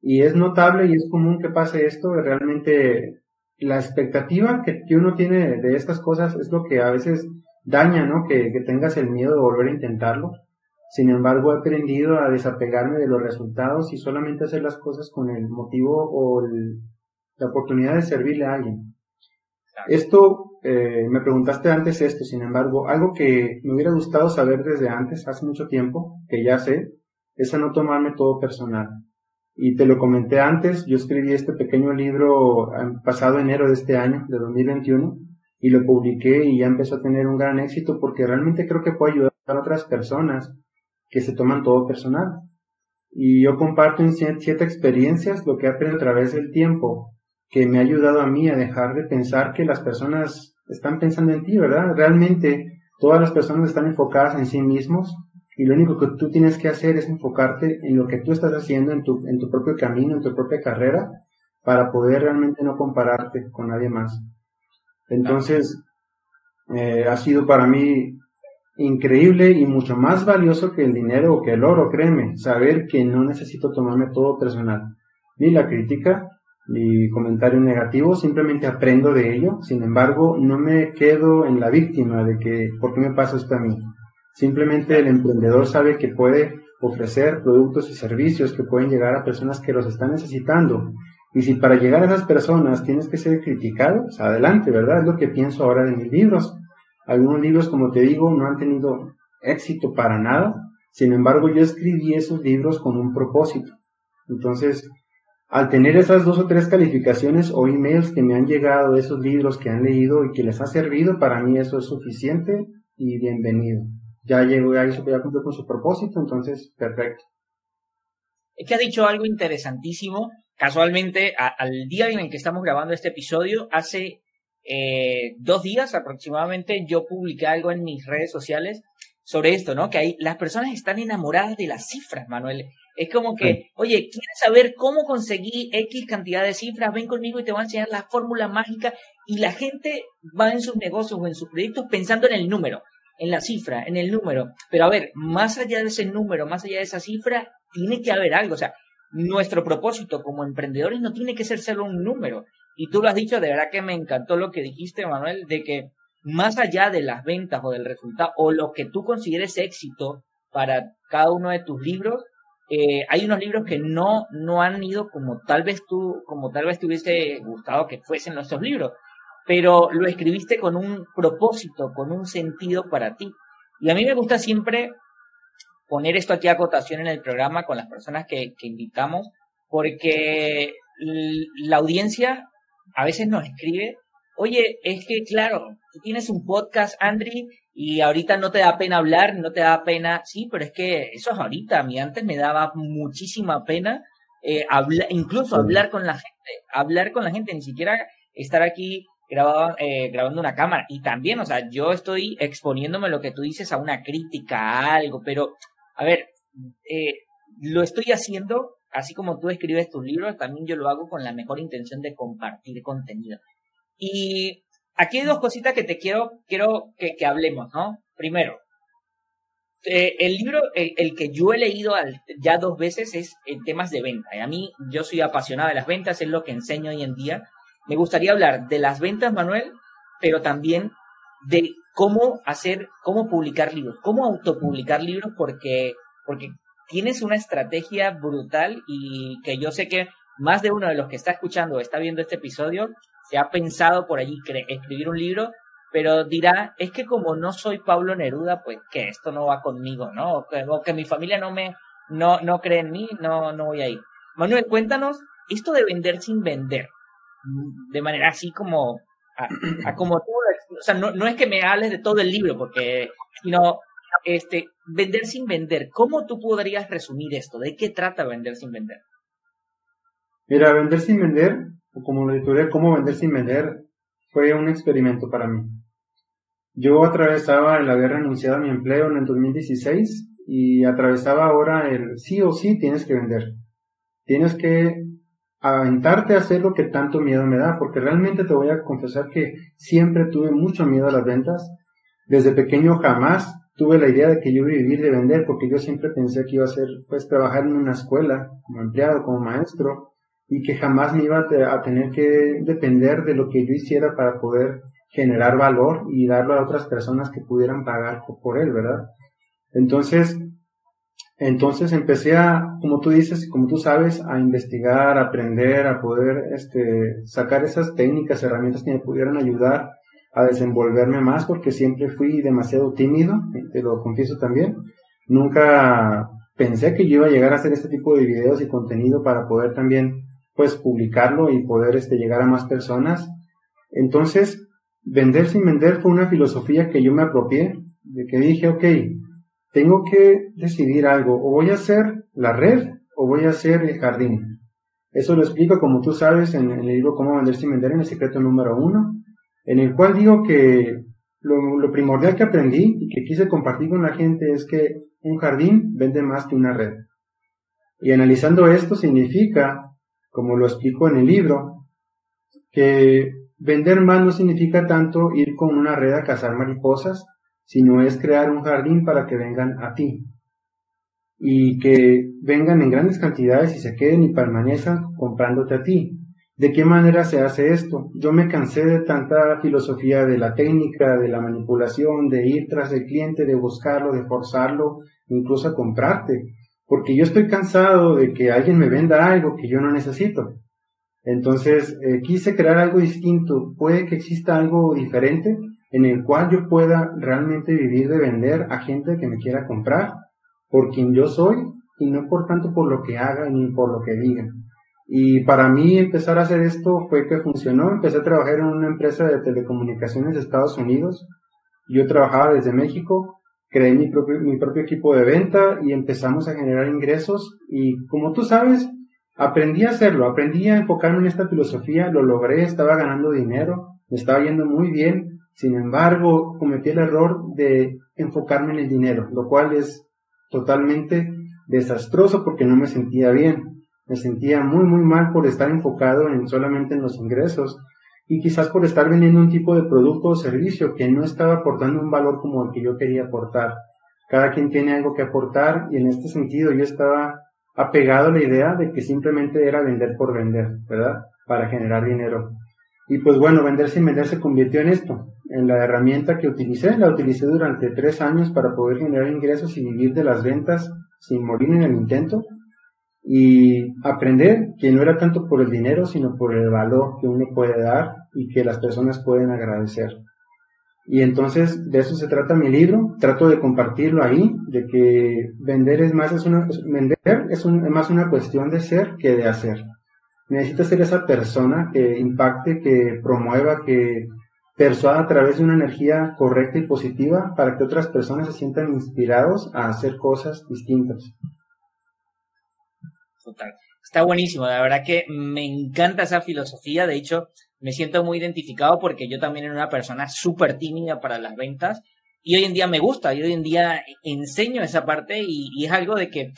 [0.00, 3.20] Y es notable y es común que pase esto, realmente
[3.58, 7.28] la expectativa que, uno tiene de estas cosas es lo que a veces
[7.64, 8.24] daña, ¿no?
[8.28, 10.32] Que, tengas el miedo de volver a intentarlo.
[10.90, 15.30] Sin embargo, he aprendido a desapegarme de los resultados y solamente hacer las cosas con
[15.30, 16.42] el motivo o
[17.36, 18.94] la oportunidad de servirle a alguien.
[19.88, 24.88] Esto, eh, me preguntaste antes esto, sin embargo, algo que me hubiera gustado saber desde
[24.88, 26.92] antes, hace mucho tiempo, que ya sé,
[27.34, 28.88] es a no tomarme todo personal.
[29.56, 32.70] Y te lo comenté antes, yo escribí este pequeño libro
[33.04, 35.18] pasado enero de este año, de 2021,
[35.64, 38.92] y lo publiqué y ya empezó a tener un gran éxito porque realmente creo que
[38.92, 40.52] puede ayudar a otras personas
[41.08, 42.42] que se toman todo personal.
[43.10, 47.14] Y yo comparto en siete experiencias lo que he aprendido a través del tiempo
[47.48, 51.32] que me ha ayudado a mí a dejar de pensar que las personas están pensando
[51.32, 51.94] en ti, ¿verdad?
[51.96, 55.16] Realmente todas las personas están enfocadas en sí mismos
[55.56, 58.52] y lo único que tú tienes que hacer es enfocarte en lo que tú estás
[58.52, 61.10] haciendo en tu, en tu propio camino, en tu propia carrera,
[61.62, 64.20] para poder realmente no compararte con nadie más.
[65.08, 65.82] Entonces,
[66.74, 68.18] eh, ha sido para mí
[68.76, 73.04] increíble y mucho más valioso que el dinero o que el oro, créeme, saber que
[73.04, 74.96] no necesito tomarme todo personal,
[75.38, 76.28] ni la crítica,
[76.66, 82.24] mi comentario negativo, simplemente aprendo de ello, sin embargo, no me quedo en la víctima
[82.24, 83.76] de que, ¿por qué me pasa esto a mí?
[84.34, 89.60] Simplemente el emprendedor sabe que puede ofrecer productos y servicios que pueden llegar a personas
[89.60, 90.92] que los están necesitando.
[91.34, 95.00] Y si para llegar a esas personas tienes que ser criticado, pues adelante, ¿verdad?
[95.00, 96.56] Es lo que pienso ahora de mis libros.
[97.06, 100.54] Algunos libros, como te digo, no han tenido éxito para nada.
[100.92, 103.72] Sin embargo, yo escribí esos libros con un propósito.
[104.28, 104.88] Entonces,
[105.48, 109.18] al tener esas dos o tres calificaciones o emails que me han llegado de esos
[109.18, 112.64] libros que han leído y que les ha servido, para mí eso es suficiente
[112.96, 113.82] y bienvenido.
[114.22, 117.24] Ya llegó, ya hizo, ya cumplió con su propósito, entonces, perfecto.
[118.56, 120.30] Es que ha dicho algo interesantísimo.
[120.56, 124.20] Casualmente, al día en el que estamos grabando este episodio, hace
[124.64, 128.82] eh, dos días aproximadamente, yo publiqué algo en mis redes sociales
[129.24, 129.90] sobre esto, ¿no?
[129.90, 132.66] Que hay, las personas están enamoradas de las cifras, Manuel.
[132.96, 136.92] Es como que, oye, ¿quieres saber cómo conseguí X cantidad de cifras?
[136.94, 138.94] Ven conmigo y te voy a enseñar la fórmula mágica.
[139.26, 140.04] Y la gente
[140.38, 142.82] va en sus negocios o en sus proyectos pensando en el número,
[143.18, 144.52] en la cifra, en el número.
[144.70, 148.12] Pero a ver, más allá de ese número, más allá de esa cifra, tiene que
[148.12, 148.54] haber algo.
[148.54, 148.74] O sea,
[149.14, 152.44] nuestro propósito como emprendedores no tiene que ser solo un número.
[152.76, 155.62] Y tú lo has dicho, de verdad que me encantó lo que dijiste, Manuel, de
[155.62, 155.88] que
[156.24, 160.92] más allá de las ventas o del resultado o lo que tú consideres éxito para
[161.10, 162.24] cada uno de tus libros,
[162.70, 166.66] eh, hay unos libros que no, no han ido como tal vez tú, como tal
[166.66, 168.92] vez te hubiese gustado que fuesen nuestros libros,
[169.46, 173.30] pero lo escribiste con un propósito, con un sentido para ti.
[173.80, 174.90] Y a mí me gusta siempre
[175.94, 179.28] poner esto aquí a cotación en el programa con las personas que, que invitamos,
[179.68, 180.72] porque
[181.62, 182.48] la audiencia
[182.96, 183.98] a veces nos escribe,
[184.36, 188.96] oye, es que claro, tú tienes un podcast, Andri, y ahorita no te da pena
[188.96, 192.24] hablar, no te da pena, sí, pero es que eso es ahorita, a mí antes
[192.24, 194.02] me daba muchísima pena
[194.42, 198.04] eh, hablar, incluso hablar con la gente, hablar con la gente, ni siquiera
[198.34, 200.86] estar aquí grabado, eh, grabando una cámara.
[200.88, 204.94] Y también, o sea, yo estoy exponiéndome lo que tú dices a una crítica, a
[204.96, 205.54] algo, pero,
[205.94, 206.28] a ver,
[206.88, 207.24] eh,
[207.60, 211.32] lo estoy haciendo, así como tú escribes tus libros, también yo lo hago con la
[211.32, 213.38] mejor intención de compartir contenido.
[213.96, 217.98] Y aquí hay dos cositas que te quiero, quiero que, hablemos, ¿no?
[218.16, 218.58] Primero,
[219.84, 221.94] eh, el libro, el, que yo he leído
[222.40, 224.34] ya dos veces es en temas de venta.
[224.34, 227.14] Y a mí, yo soy apasionada de las ventas, es lo que enseño hoy en
[227.14, 227.42] día.
[227.86, 229.72] Me gustaría hablar de las ventas, Manuel,
[230.20, 230.90] pero también
[231.46, 235.94] de cómo hacer, cómo publicar libros, cómo autopublicar libros, porque,
[236.26, 236.50] porque
[236.88, 241.16] tienes una estrategia brutal y que yo sé que más de uno de los que
[241.16, 242.88] está escuchando o está viendo este episodio
[243.30, 245.50] se ha pensado por allí escribir un libro,
[245.92, 250.10] pero dirá, es que como no soy Pablo Neruda, pues que esto no va conmigo,
[250.12, 250.38] ¿no?
[250.38, 251.74] O que, mi familia no me,
[252.08, 254.00] no, no cree en mí, no, no voy a ir.
[254.36, 256.88] Manuel, cuéntanos esto de vender sin vender,
[257.90, 259.00] de manera así como,
[259.38, 260.32] a, como tú,
[260.78, 263.08] o sea, no, es que me hables de todo el libro, porque,
[263.42, 263.80] sino,
[264.24, 267.58] este, vender sin vender, ¿cómo tú podrías resumir esto?
[267.58, 268.98] ¿De qué trata vender sin vender?
[270.46, 273.84] Mira, vender sin vender o como la editorial Cómo vender sin vender,
[274.30, 275.62] fue un experimento para mí.
[276.74, 282.18] Yo atravesaba el haber renunciado a mi empleo en el 2016 y atravesaba ahora el
[282.18, 283.54] sí o sí tienes que vender.
[284.24, 285.03] Tienes que
[285.64, 289.30] aventarte a hacer lo que tanto miedo me da, porque realmente te voy a confesar
[289.30, 291.74] que siempre tuve mucho miedo a las ventas.
[292.26, 295.70] Desde pequeño jamás tuve la idea de que yo iba a vivir de vender, porque
[295.70, 299.40] yo siempre pensé que iba a ser, pues, trabajar en una escuela, como empleado, como
[299.40, 300.12] maestro,
[300.46, 304.38] y que jamás me iba a tener que depender de lo que yo hiciera para
[304.38, 309.06] poder generar valor y darlo a otras personas que pudieran pagar por él, ¿verdad?
[309.72, 310.38] Entonces,
[311.36, 316.52] entonces empecé a, como tú dices, como tú sabes, a investigar, a aprender, a poder
[316.54, 319.90] este, sacar esas técnicas, herramientas que me pudieran ayudar
[320.32, 323.34] a desenvolverme más, porque siempre fui demasiado tímido,
[323.72, 324.76] te lo confieso también.
[325.26, 329.22] Nunca pensé que yo iba a llegar a hacer este tipo de videos y contenido
[329.22, 330.22] para poder también
[330.54, 333.28] pues publicarlo y poder este, llegar a más personas.
[333.90, 334.68] Entonces,
[335.02, 338.84] vender sin vender fue una filosofía que yo me apropié, de que dije, ok,
[339.74, 343.98] tengo que decidir algo, o voy a hacer la red o voy a hacer el
[343.98, 344.60] jardín.
[345.12, 348.06] Eso lo explico, como tú sabes, en, el libro Cómo vender sin vender, en el
[348.06, 349.12] secreto número uno,
[349.64, 351.04] en el cual digo que
[351.40, 355.36] lo, lo primordial que aprendí y que quise compartir con la gente es que un
[355.36, 356.94] jardín vende más que una red.
[358.00, 359.84] Y analizando esto significa
[360.34, 361.86] como lo explico en el libro,
[362.72, 367.24] que vender más no significa tanto ir con una red a cazar mariposas,
[367.64, 370.24] sino es crear un jardín para que vengan a ti
[371.38, 376.18] y que vengan en grandes cantidades y se queden y permanezcan comprándote a ti.
[376.56, 378.10] ¿De qué manera se hace esto?
[378.14, 382.92] Yo me cansé de tanta filosofía de la técnica, de la manipulación, de ir tras
[382.92, 386.54] el cliente, de buscarlo, de forzarlo, incluso a comprarte
[386.86, 390.54] porque yo estoy cansado de que alguien me venda algo que yo no necesito.
[391.22, 393.74] Entonces, eh, quise crear algo distinto.
[393.78, 395.56] Puede que exista algo diferente
[395.94, 400.14] en el cual yo pueda realmente vivir de vender a gente que me quiera comprar
[400.68, 401.54] por quien yo soy
[402.00, 404.44] y no por tanto por lo que haga ni por lo que diga.
[405.06, 407.92] Y para mí empezar a hacer esto fue que funcionó.
[407.92, 411.28] Empecé a trabajar en una empresa de telecomunicaciones de Estados Unidos.
[411.88, 416.54] Yo trabajaba desde México, creé mi propio, mi propio equipo de venta y empezamos a
[416.54, 417.56] generar ingresos.
[417.68, 418.90] Y como tú sabes,
[419.36, 424.16] aprendí a hacerlo, aprendí a enfocarme en esta filosofía, lo logré, estaba ganando dinero, me
[424.16, 425.33] estaba yendo muy bien.
[425.54, 430.06] Sin embargo, cometí el error de enfocarme en el dinero, lo cual es
[430.50, 431.28] totalmente
[431.66, 433.74] desastroso porque no me sentía bien
[434.06, 437.78] me sentía muy muy mal por estar enfocado en solamente en los ingresos
[438.26, 442.00] y quizás por estar vendiendo un tipo de producto o servicio que no estaba aportando
[442.00, 443.74] un valor como el que yo quería aportar.
[444.28, 447.40] Cada quien tiene algo que aportar y en este sentido yo estaba
[447.76, 451.24] apegado a la idea de que simplemente era vender por vender, ¿verdad?
[451.46, 452.50] Para generar dinero.
[453.08, 456.96] Y pues bueno, vender sin vender se convirtió en esto, en la herramienta que utilicé.
[456.96, 461.44] La utilicé durante tres años para poder generar ingresos y vivir de las ventas sin
[461.44, 462.44] morir en el intento
[463.22, 467.46] y aprender que no era tanto por el dinero, sino por el valor que uno
[467.54, 470.10] puede dar y que las personas pueden agradecer.
[471.06, 476.02] Y entonces de eso se trata mi libro, trato de compartirlo ahí, de que vender
[476.02, 477.18] es más, es una, vender
[477.50, 479.84] es, más una cuestión de ser que de hacer.
[480.48, 484.28] Necesitas ser esa persona que impacte, que promueva, que
[484.76, 488.92] persuada a través de una energía correcta y positiva para que otras personas se sientan
[488.92, 491.32] inspirados a hacer cosas distintas.
[493.44, 493.72] Total.
[494.02, 497.48] Está buenísimo, la verdad que me encanta esa filosofía, de hecho
[497.80, 502.00] me siento muy identificado porque yo también era una persona súper tímida para las ventas
[502.46, 505.90] y hoy en día me gusta, y hoy en día enseño esa parte y, es
[505.90, 506.52] algo de que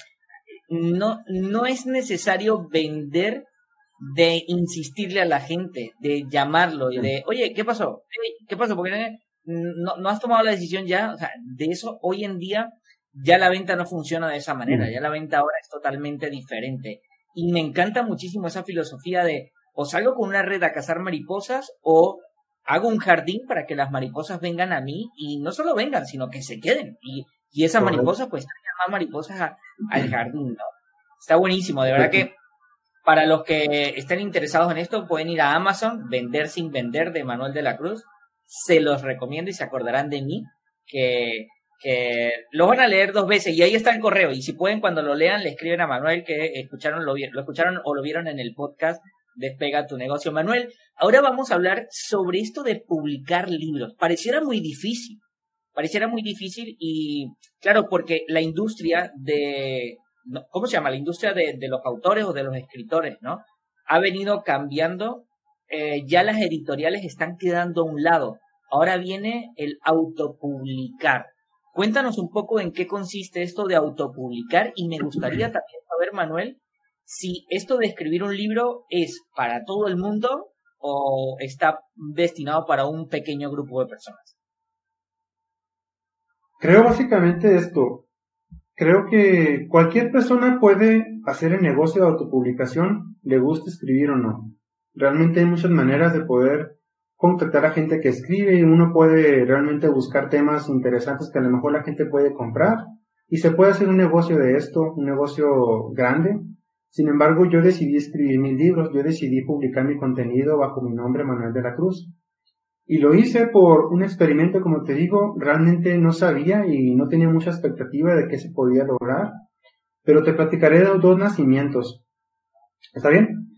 [0.69, 3.45] no, no es necesario vender
[4.15, 8.03] de insistirle a la gente, de llamarlo y de, oye, ¿qué pasó?
[8.47, 8.77] ¿Qué pasó?
[8.77, 12.71] Porque no, no has tomado la decisión ya, o sea, de eso hoy en día
[13.13, 17.01] ya la venta no funciona de esa manera, ya la venta ahora es totalmente diferente.
[17.35, 21.71] Y me encanta muchísimo esa filosofía de o salgo con una red a cazar mariposas
[21.83, 22.19] o
[22.65, 26.29] hago un jardín para que las mariposas vengan a mí y no solo vengan, sino
[26.29, 26.99] que se queden.
[27.03, 29.53] Y, y esas mariposas pues traigan más mariposas
[29.91, 30.65] al jardín, ¿no?
[31.21, 32.35] Está buenísimo, de verdad que
[33.07, 37.25] para los que estén interesados en esto pueden ir a Amazon, Vender sin Vender de
[37.25, 38.05] Manuel de la Cruz.
[38.45, 40.43] Se los recomiendo y se acordarán de mí,
[40.87, 41.47] que
[41.79, 44.81] que lo van a leer dos veces y ahí está el correo y si pueden
[44.81, 48.29] cuando lo lean le escriben a Manuel que escucharon lo, lo escucharon o lo vieron
[48.29, 49.03] en el podcast
[49.37, 50.33] Despega tu negocio.
[50.33, 53.95] Manuel, ahora vamos a hablar sobre esto de publicar libros.
[53.95, 55.19] Pareciera muy difícil,
[55.75, 57.27] pareciera muy difícil y
[57.61, 59.99] claro, porque la industria de,
[60.51, 60.91] ¿cómo se llama?
[60.91, 63.39] La industria de, los autores o de los escritores, ¿no?
[63.87, 65.25] Ha venido cambiando,
[65.69, 68.39] eh, ya las editoriales están quedando a un lado.
[68.71, 71.27] Ahora viene el autopublicar.
[71.73, 76.59] Cuéntanos un poco en qué consiste esto de autopublicar y me gustaría también saber, Manuel,
[77.05, 82.87] si esto de escribir un libro es para todo el mundo o está destinado para
[82.87, 84.37] un pequeño grupo de personas.
[86.59, 88.06] Creo básicamente esto.
[88.77, 94.53] Creo que cualquier persona puede hacer el negocio de autopublicación, le guste escribir o no.
[94.95, 96.77] Realmente hay muchas maneras de poder
[97.15, 101.51] contactar a gente que escribe y uno puede realmente buscar temas interesantes que a lo
[101.51, 102.77] mejor la gente puede comprar
[103.29, 106.39] y se puede hacer un negocio de esto, un negocio grande.
[106.91, 111.25] Sin embargo, yo decidí escribir mis libros, yo decidí publicar mi contenido bajo mi nombre
[111.25, 112.11] Manuel de la Cruz.
[112.87, 117.29] Y lo hice por un experimento, como te digo, realmente no sabía y no tenía
[117.29, 119.33] mucha expectativa de qué se podía lograr,
[120.05, 122.05] pero te platicaré de dos nacimientos.
[122.95, 123.49] ¿Está bien?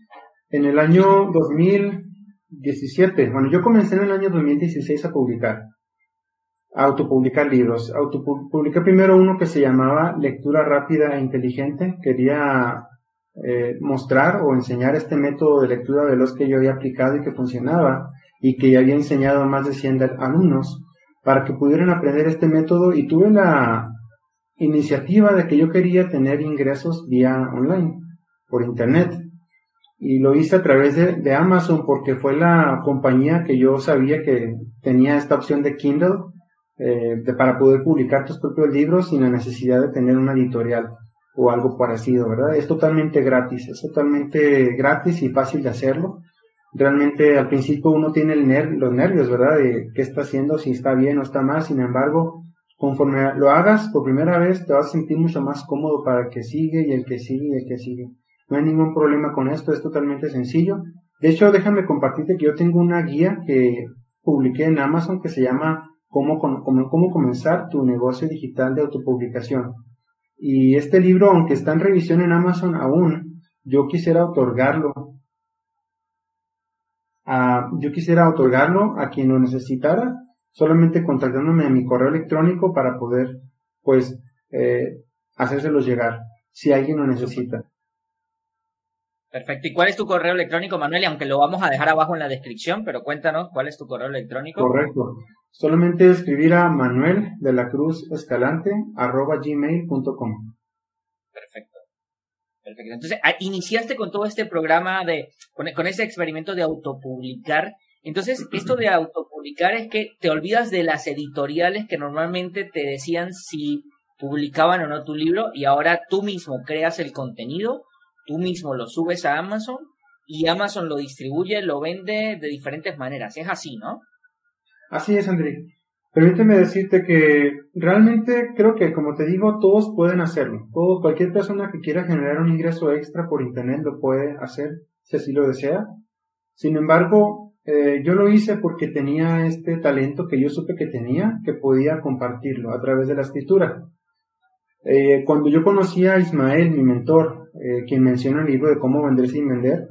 [0.49, 2.09] En el año 2000,
[2.49, 3.29] 17.
[3.29, 5.65] Bueno, yo comencé en el año 2016 a publicar,
[6.73, 7.93] a autopublicar libros.
[7.93, 11.97] Autopubliqué primero uno que se llamaba Lectura Rápida e Inteligente.
[12.01, 12.83] Quería
[13.45, 17.31] eh, mostrar o enseñar este método de lectura veloz que yo había aplicado y que
[17.31, 20.83] funcionaba y que ya había enseñado a más de 100 alumnos
[21.23, 23.89] para que pudieran aprender este método y tuve la
[24.57, 27.95] iniciativa de que yo quería tener ingresos vía online,
[28.47, 29.17] por internet
[29.99, 34.55] y lo hice a través de, Amazon porque fue la compañía que yo sabía que
[34.81, 36.15] tenía esta opción de Kindle
[36.77, 40.87] eh, para poder publicar tus propios libros sin la necesidad de tener una editorial
[41.35, 42.55] o algo parecido, ¿verdad?
[42.55, 46.21] Es totalmente gratis, es totalmente gratis y fácil de hacerlo.
[46.73, 49.57] Realmente al principio uno tiene el los nervios, ¿verdad?
[49.57, 51.63] De qué está haciendo, si está bien o está mal.
[51.63, 52.43] Sin embargo,
[52.77, 56.29] conforme lo hagas por primera vez, te vas a sentir mucho más cómodo para el
[56.29, 58.09] que sigue y el que sigue y el que sigue.
[58.49, 60.81] No hay ningún problema con esto, es totalmente sencillo.
[61.19, 63.85] De hecho, déjame compartirte que yo tengo una guía que
[64.21, 69.73] publiqué en Amazon que se llama Cómo, comenzar tu negocio digital de autopublicación.
[70.37, 74.93] Y este libro, aunque está en revisión en Amazon aún, yo quisiera otorgarlo.
[77.79, 80.15] Yo quisiera otorgarlo a quien lo necesitara,
[80.51, 83.27] solamente contactándome a mi correo electrónico para poder,
[83.81, 84.19] pues,
[84.51, 85.03] eh,
[85.35, 87.63] hacérselos llegar, si alguien lo necesita.
[89.31, 89.67] Perfecto.
[89.67, 91.03] ¿Y cuál es tu correo electrónico, Manuel?
[91.03, 93.85] Y aunque lo vamos a dejar abajo en la descripción, pero cuéntanos cuál es tu
[93.85, 94.61] correo electrónico.
[94.61, 95.17] Correcto.
[95.51, 100.55] Solamente escribir a manuel de la cruz escalante arroba gmail.com.
[102.63, 102.93] Perfecto.
[102.93, 107.73] Entonces, ah, iniciaste con todo este programa de, con, con ese experimento de autopublicar.
[108.03, 113.33] Entonces, esto de autopublicar es que te olvidas de las editoriales que normalmente te decían
[113.33, 113.83] si
[114.17, 117.83] publicaban o no tu libro y ahora tú mismo creas el contenido
[118.29, 119.77] tú mismo lo subes a Amazon
[120.27, 123.35] y Amazon lo distribuye, lo vende de diferentes maneras.
[123.35, 124.01] Es así, ¿no?
[124.91, 125.57] Así es, André.
[126.11, 130.67] Permíteme decirte que realmente creo que, como te digo, todos pueden hacerlo.
[130.73, 134.69] Todo, cualquier persona que quiera generar un ingreso extra por Internet lo puede hacer,
[135.03, 135.85] si así lo desea.
[136.55, 141.39] Sin embargo, eh, yo lo hice porque tenía este talento que yo supe que tenía,
[141.45, 143.83] que podía compartirlo a través de la escritura.
[144.83, 149.05] Eh, cuando yo conocí a Ismael, mi mentor, eh, quien menciona el libro de cómo
[149.05, 149.87] vender sin vender,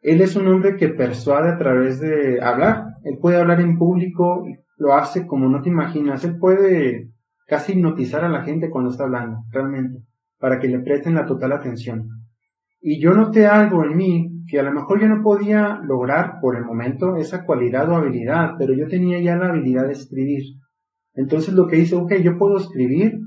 [0.00, 2.84] él es un hombre que persuade a través de hablar.
[3.04, 4.44] Él puede hablar en público,
[4.78, 6.24] lo hace como no te imaginas.
[6.24, 7.10] Él puede
[7.46, 10.00] casi hipnotizar a la gente cuando está hablando, realmente,
[10.38, 12.08] para que le presten la total atención.
[12.80, 16.56] Y yo noté algo en mí que a lo mejor yo no podía lograr por
[16.56, 20.42] el momento esa cualidad o habilidad, pero yo tenía ya la habilidad de escribir.
[21.14, 23.18] Entonces lo que hice, ok, yo puedo escribir,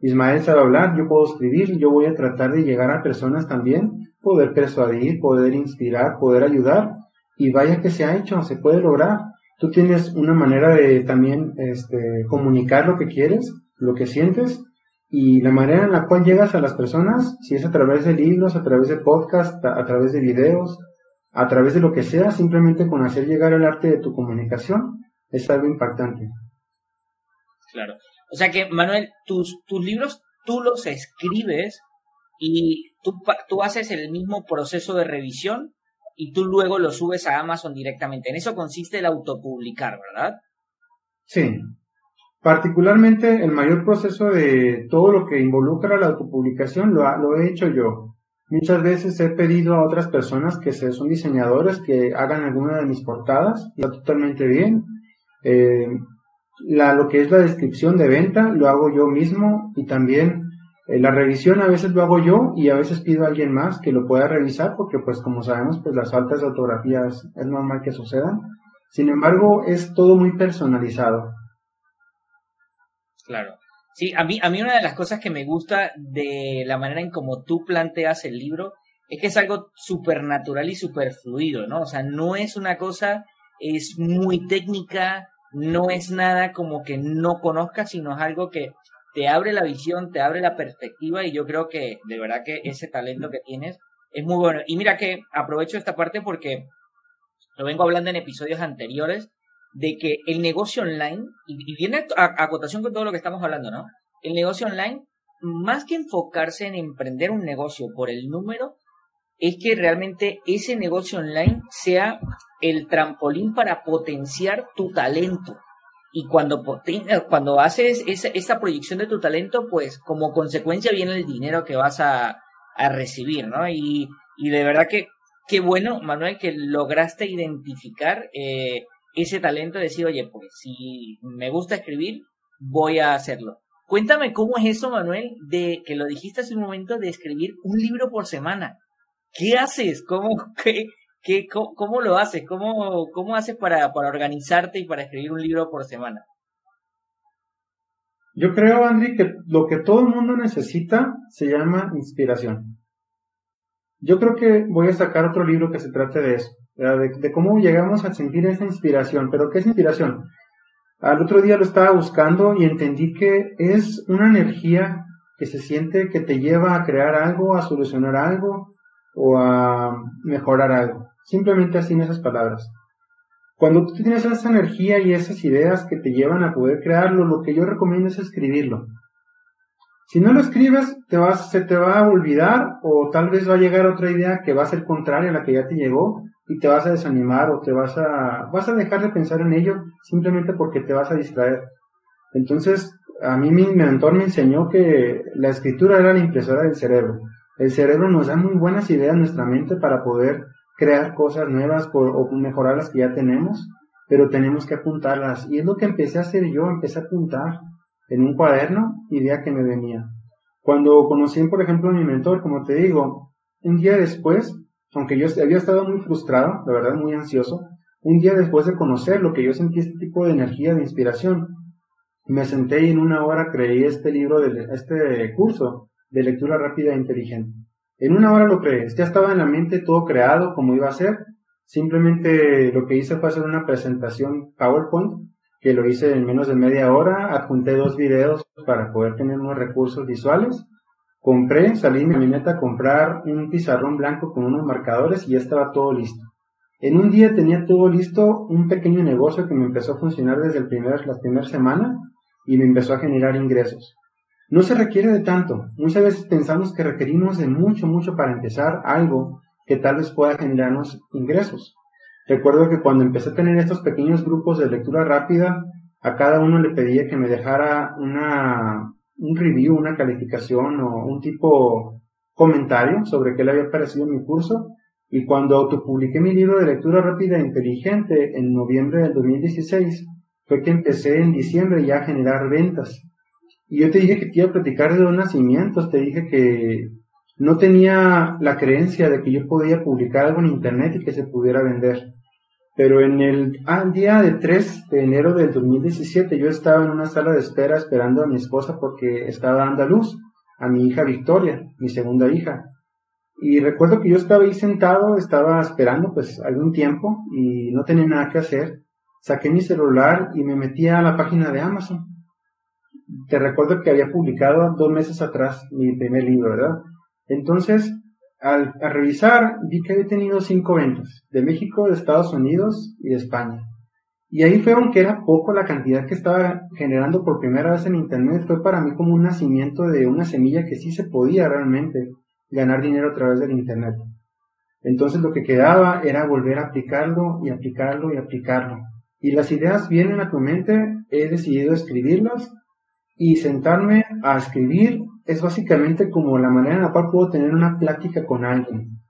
[0.00, 4.08] Ismael sabe hablar, yo puedo escribir, yo voy a tratar de llegar a personas también,
[4.20, 6.96] poder persuadir, poder inspirar, poder ayudar,
[7.36, 9.18] y vaya que se ha hecho, se puede lograr.
[9.58, 14.62] Tú tienes una manera de también este, comunicar lo que quieres, lo que sientes,
[15.10, 18.14] y la manera en la cual llegas a las personas, si es a través de
[18.14, 20.78] libros, a través de podcasts, a, través de videos,
[21.32, 25.02] a través de lo que sea, simplemente con hacer llegar el arte de tu comunicación,
[25.30, 26.28] es algo impactante.
[27.72, 27.94] Claro.
[28.32, 31.80] O sea que, Manuel, tus, tus libros tú los escribes
[32.38, 33.14] y tú,
[33.48, 35.74] tú haces el mismo proceso de revisión
[36.20, 38.30] y tú luego los subes a Amazon directamente.
[38.30, 40.34] En eso consiste el autopublicar, ¿verdad?
[41.24, 41.60] Sí.
[42.40, 47.68] Particularmente el mayor proceso de todo lo que involucra la autopublicación lo, lo he hecho
[47.68, 48.16] yo.
[48.50, 53.04] Muchas veces he pedido a otras personas que son diseñadores que hagan alguna de mis
[53.04, 54.84] portadas y está totalmente bien.
[55.44, 55.86] Eh,
[56.66, 60.37] la, lo que es la descripción de venta lo hago yo mismo y también
[60.88, 63.78] eh, la revisión a veces lo hago yo y a veces pido a alguien más
[63.78, 67.82] que lo pueda revisar porque pues como sabemos pues las faltas de ortografía es, normal
[67.84, 68.40] que sucedan.
[68.90, 71.34] Sin embargo es todo muy personalizado.
[73.26, 73.56] Claro.
[73.94, 77.02] Sí, a mí, a mí una de las cosas que me gusta de la manera
[77.02, 78.72] en como tú planteas el libro
[79.10, 81.82] es que es algo súper natural y súper fluido, ¿no?
[81.82, 83.24] O sea, no es una cosa,
[83.58, 88.70] es muy técnica, no es nada como que no conozcas, sino es algo que
[89.18, 92.60] te abre la visión, te abre la perspectiva y yo creo que de verdad que
[92.62, 93.76] ese talento que tienes
[94.12, 94.60] es muy bueno.
[94.64, 96.66] Y mira que aprovecho esta parte porque
[97.56, 99.28] lo vengo hablando en episodios anteriores
[99.72, 102.60] de que el negocio online, y, viene a, a con
[102.92, 103.86] todo lo que estamos hablando, ¿no?
[104.22, 105.02] El negocio online,
[105.40, 108.76] más que enfocarse en emprender un negocio por el número,
[109.38, 112.20] es que realmente ese negocio online sea
[112.60, 115.56] el trampolín para potenciar tu talento.
[116.12, 116.62] Y cuando,
[117.28, 121.76] cuando haces esa, esa proyección de tu talento, pues como consecuencia viene el dinero que
[121.76, 122.38] vas a,
[122.76, 123.68] a recibir, ¿no?
[123.68, 125.08] Y, y, de verdad que
[125.48, 131.50] qué bueno, Manuel, que lograste identificar eh, ese talento, de decir, oye, pues si me
[131.50, 132.22] gusta escribir,
[132.58, 133.58] voy a hacerlo.
[133.86, 137.78] Cuéntame cómo es eso, Manuel, de que lo dijiste hace un momento, de escribir un
[137.78, 138.76] libro por semana.
[139.32, 140.04] ¿Qué haces?
[140.06, 140.28] ¿Cómo,
[140.62, 140.84] qué,
[141.50, 142.44] cómo, lo haces?
[142.46, 146.24] ¿Cómo, cómo haces para, para organizarte y para escribir un libro por semana?
[148.34, 152.78] Yo creo, Andy, que lo que todo el mundo necesita se llama inspiración.
[154.00, 157.32] Yo creo que voy a sacar otro libro que se trate de eso, de, de,
[157.32, 159.28] cómo llegamos a sentir esa inspiración.
[159.30, 160.22] ¿Pero qué es inspiración?
[161.00, 165.04] Al otro día lo estaba buscando y entendí que es una energía
[165.36, 168.74] que se siente que te lleva a crear algo, a solucionar algo,
[169.20, 171.07] o a mejorar algo.
[171.28, 172.70] Simplemente así en esas palabras.
[173.58, 177.42] Cuando tú tienes esa energía y esas ideas que te llevan a poder crearlo, lo
[177.42, 178.86] que yo recomiendo es escribirlo.
[180.06, 183.54] Si no lo escribes, te vas, se te va a olvidar o tal vez va
[183.54, 186.22] a llegar otra idea que va a ser contraria a la que ya te llegó
[186.46, 189.52] y te vas a desanimar o te vas a, vas a dejar de pensar en
[189.52, 191.60] ello simplemente porque te vas a distraer.
[192.32, 197.20] Entonces, a mí mi mentor me enseñó que la escritura era la impresora del cerebro.
[197.58, 200.46] El cerebro nos da muy buenas ideas en nuestra mente para poder
[200.78, 203.68] crear cosas nuevas o mejorar las que ya tenemos,
[204.08, 205.46] pero tenemos que apuntarlas.
[205.50, 207.60] Y es lo que empecé a hacer yo, empecé a apuntar
[208.08, 210.06] en un cuaderno idea que me venía.
[210.62, 214.56] Cuando conocí, por ejemplo, a mi mentor, como te digo, un día después,
[214.94, 217.60] aunque yo había estado muy frustrado, la verdad muy ansioso,
[218.00, 221.48] un día después de conocer lo que yo sentí este tipo de energía, de inspiración,
[222.26, 226.92] me senté y en una hora creí este libro, de, este curso de lectura rápida
[226.92, 227.52] e inteligente.
[227.98, 230.92] En una hora lo creé, ya estaba en la mente todo creado como iba a
[230.92, 231.18] ser,
[231.64, 235.28] simplemente lo que hice fue hacer una presentación PowerPoint,
[235.60, 239.58] que lo hice en menos de media hora, adjunté dos videos para poder tener unos
[239.58, 240.64] recursos visuales,
[241.20, 245.38] compré, salí en mi camioneta a comprar un pizarrón blanco con unos marcadores y ya
[245.38, 246.22] estaba todo listo.
[246.80, 250.58] En un día tenía todo listo, un pequeño negocio que me empezó a funcionar desde
[250.58, 251.96] el primer, la primera semana
[252.46, 253.97] y me empezó a generar ingresos.
[254.50, 255.66] No se requiere de tanto.
[255.76, 260.38] Muchas veces pensamos que requerimos de mucho, mucho para empezar algo que tal vez pueda
[260.38, 261.76] generarnos ingresos.
[262.26, 265.64] Recuerdo que cuando empecé a tener estos pequeños grupos de lectura rápida,
[266.00, 271.20] a cada uno le pedía que me dejara una, un review, una calificación o un
[271.20, 272.00] tipo
[272.32, 274.68] comentario sobre qué le había parecido mi curso.
[275.10, 280.06] Y cuando autopubliqué mi libro de lectura rápida e inteligente en noviembre del 2016,
[280.46, 283.02] fue que empecé en diciembre ya a generar ventas.
[283.68, 286.88] Y yo te dije que te iba a platicar de los nacimientos, te dije que
[287.36, 291.24] no tenía la creencia de que yo podía publicar algo en internet y que se
[291.24, 292.14] pudiera vender.
[292.76, 293.60] Pero en el
[293.92, 298.22] día de 3 de enero del 2017 yo estaba en una sala de espera esperando
[298.22, 300.16] a mi esposa porque estaba dando a luz
[300.58, 302.64] a mi hija Victoria, mi segunda hija.
[303.40, 308.06] Y recuerdo que yo estaba ahí sentado, estaba esperando pues algún tiempo y no tenía
[308.06, 308.82] nada que hacer
[309.20, 312.06] saqué mi celular y me metí a la página de Amazon.
[313.28, 316.82] Te recuerdo que había publicado dos meses atrás mi primer libro, ¿verdad?
[317.26, 317.92] Entonces,
[318.40, 323.16] al, revisar, vi que había tenido cinco ventas, de México, de Estados Unidos y de
[323.16, 323.62] España.
[324.30, 327.94] Y ahí fue, aunque era poco la cantidad que estaba generando por primera vez en
[327.94, 332.10] Internet, fue para mí como un nacimiento de una semilla que sí se podía realmente
[332.50, 333.94] ganar dinero a través del Internet.
[334.82, 338.78] Entonces lo que quedaba era volver a aplicarlo y aplicarlo y aplicarlo
[339.20, 340.74] y las ideas vienen a tu mente,
[341.10, 342.52] he decidido escribirlas
[343.18, 347.78] y sentarme a escribir es básicamente como la manera en la cual puedo tener una
[347.78, 349.00] plática con alguien.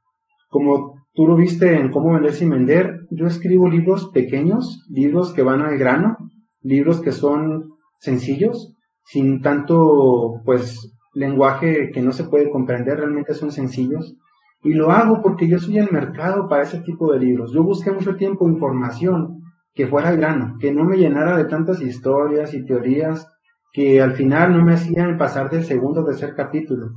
[0.49, 5.43] Como tú lo viste en Cómo vender sin vender, yo escribo libros pequeños, libros que
[5.43, 6.17] van al grano,
[6.63, 13.53] libros que son sencillos, sin tanto pues lenguaje que no se puede comprender, realmente son
[13.53, 14.17] sencillos.
[14.63, 17.53] Y lo hago porque yo soy el mercado para ese tipo de libros.
[17.53, 19.43] Yo busqué mucho tiempo información
[19.75, 23.29] que fuera grano, que no me llenara de tantas historias y teorías
[23.73, 26.91] que al final no me hacían pasar del segundo o tercer capítulo.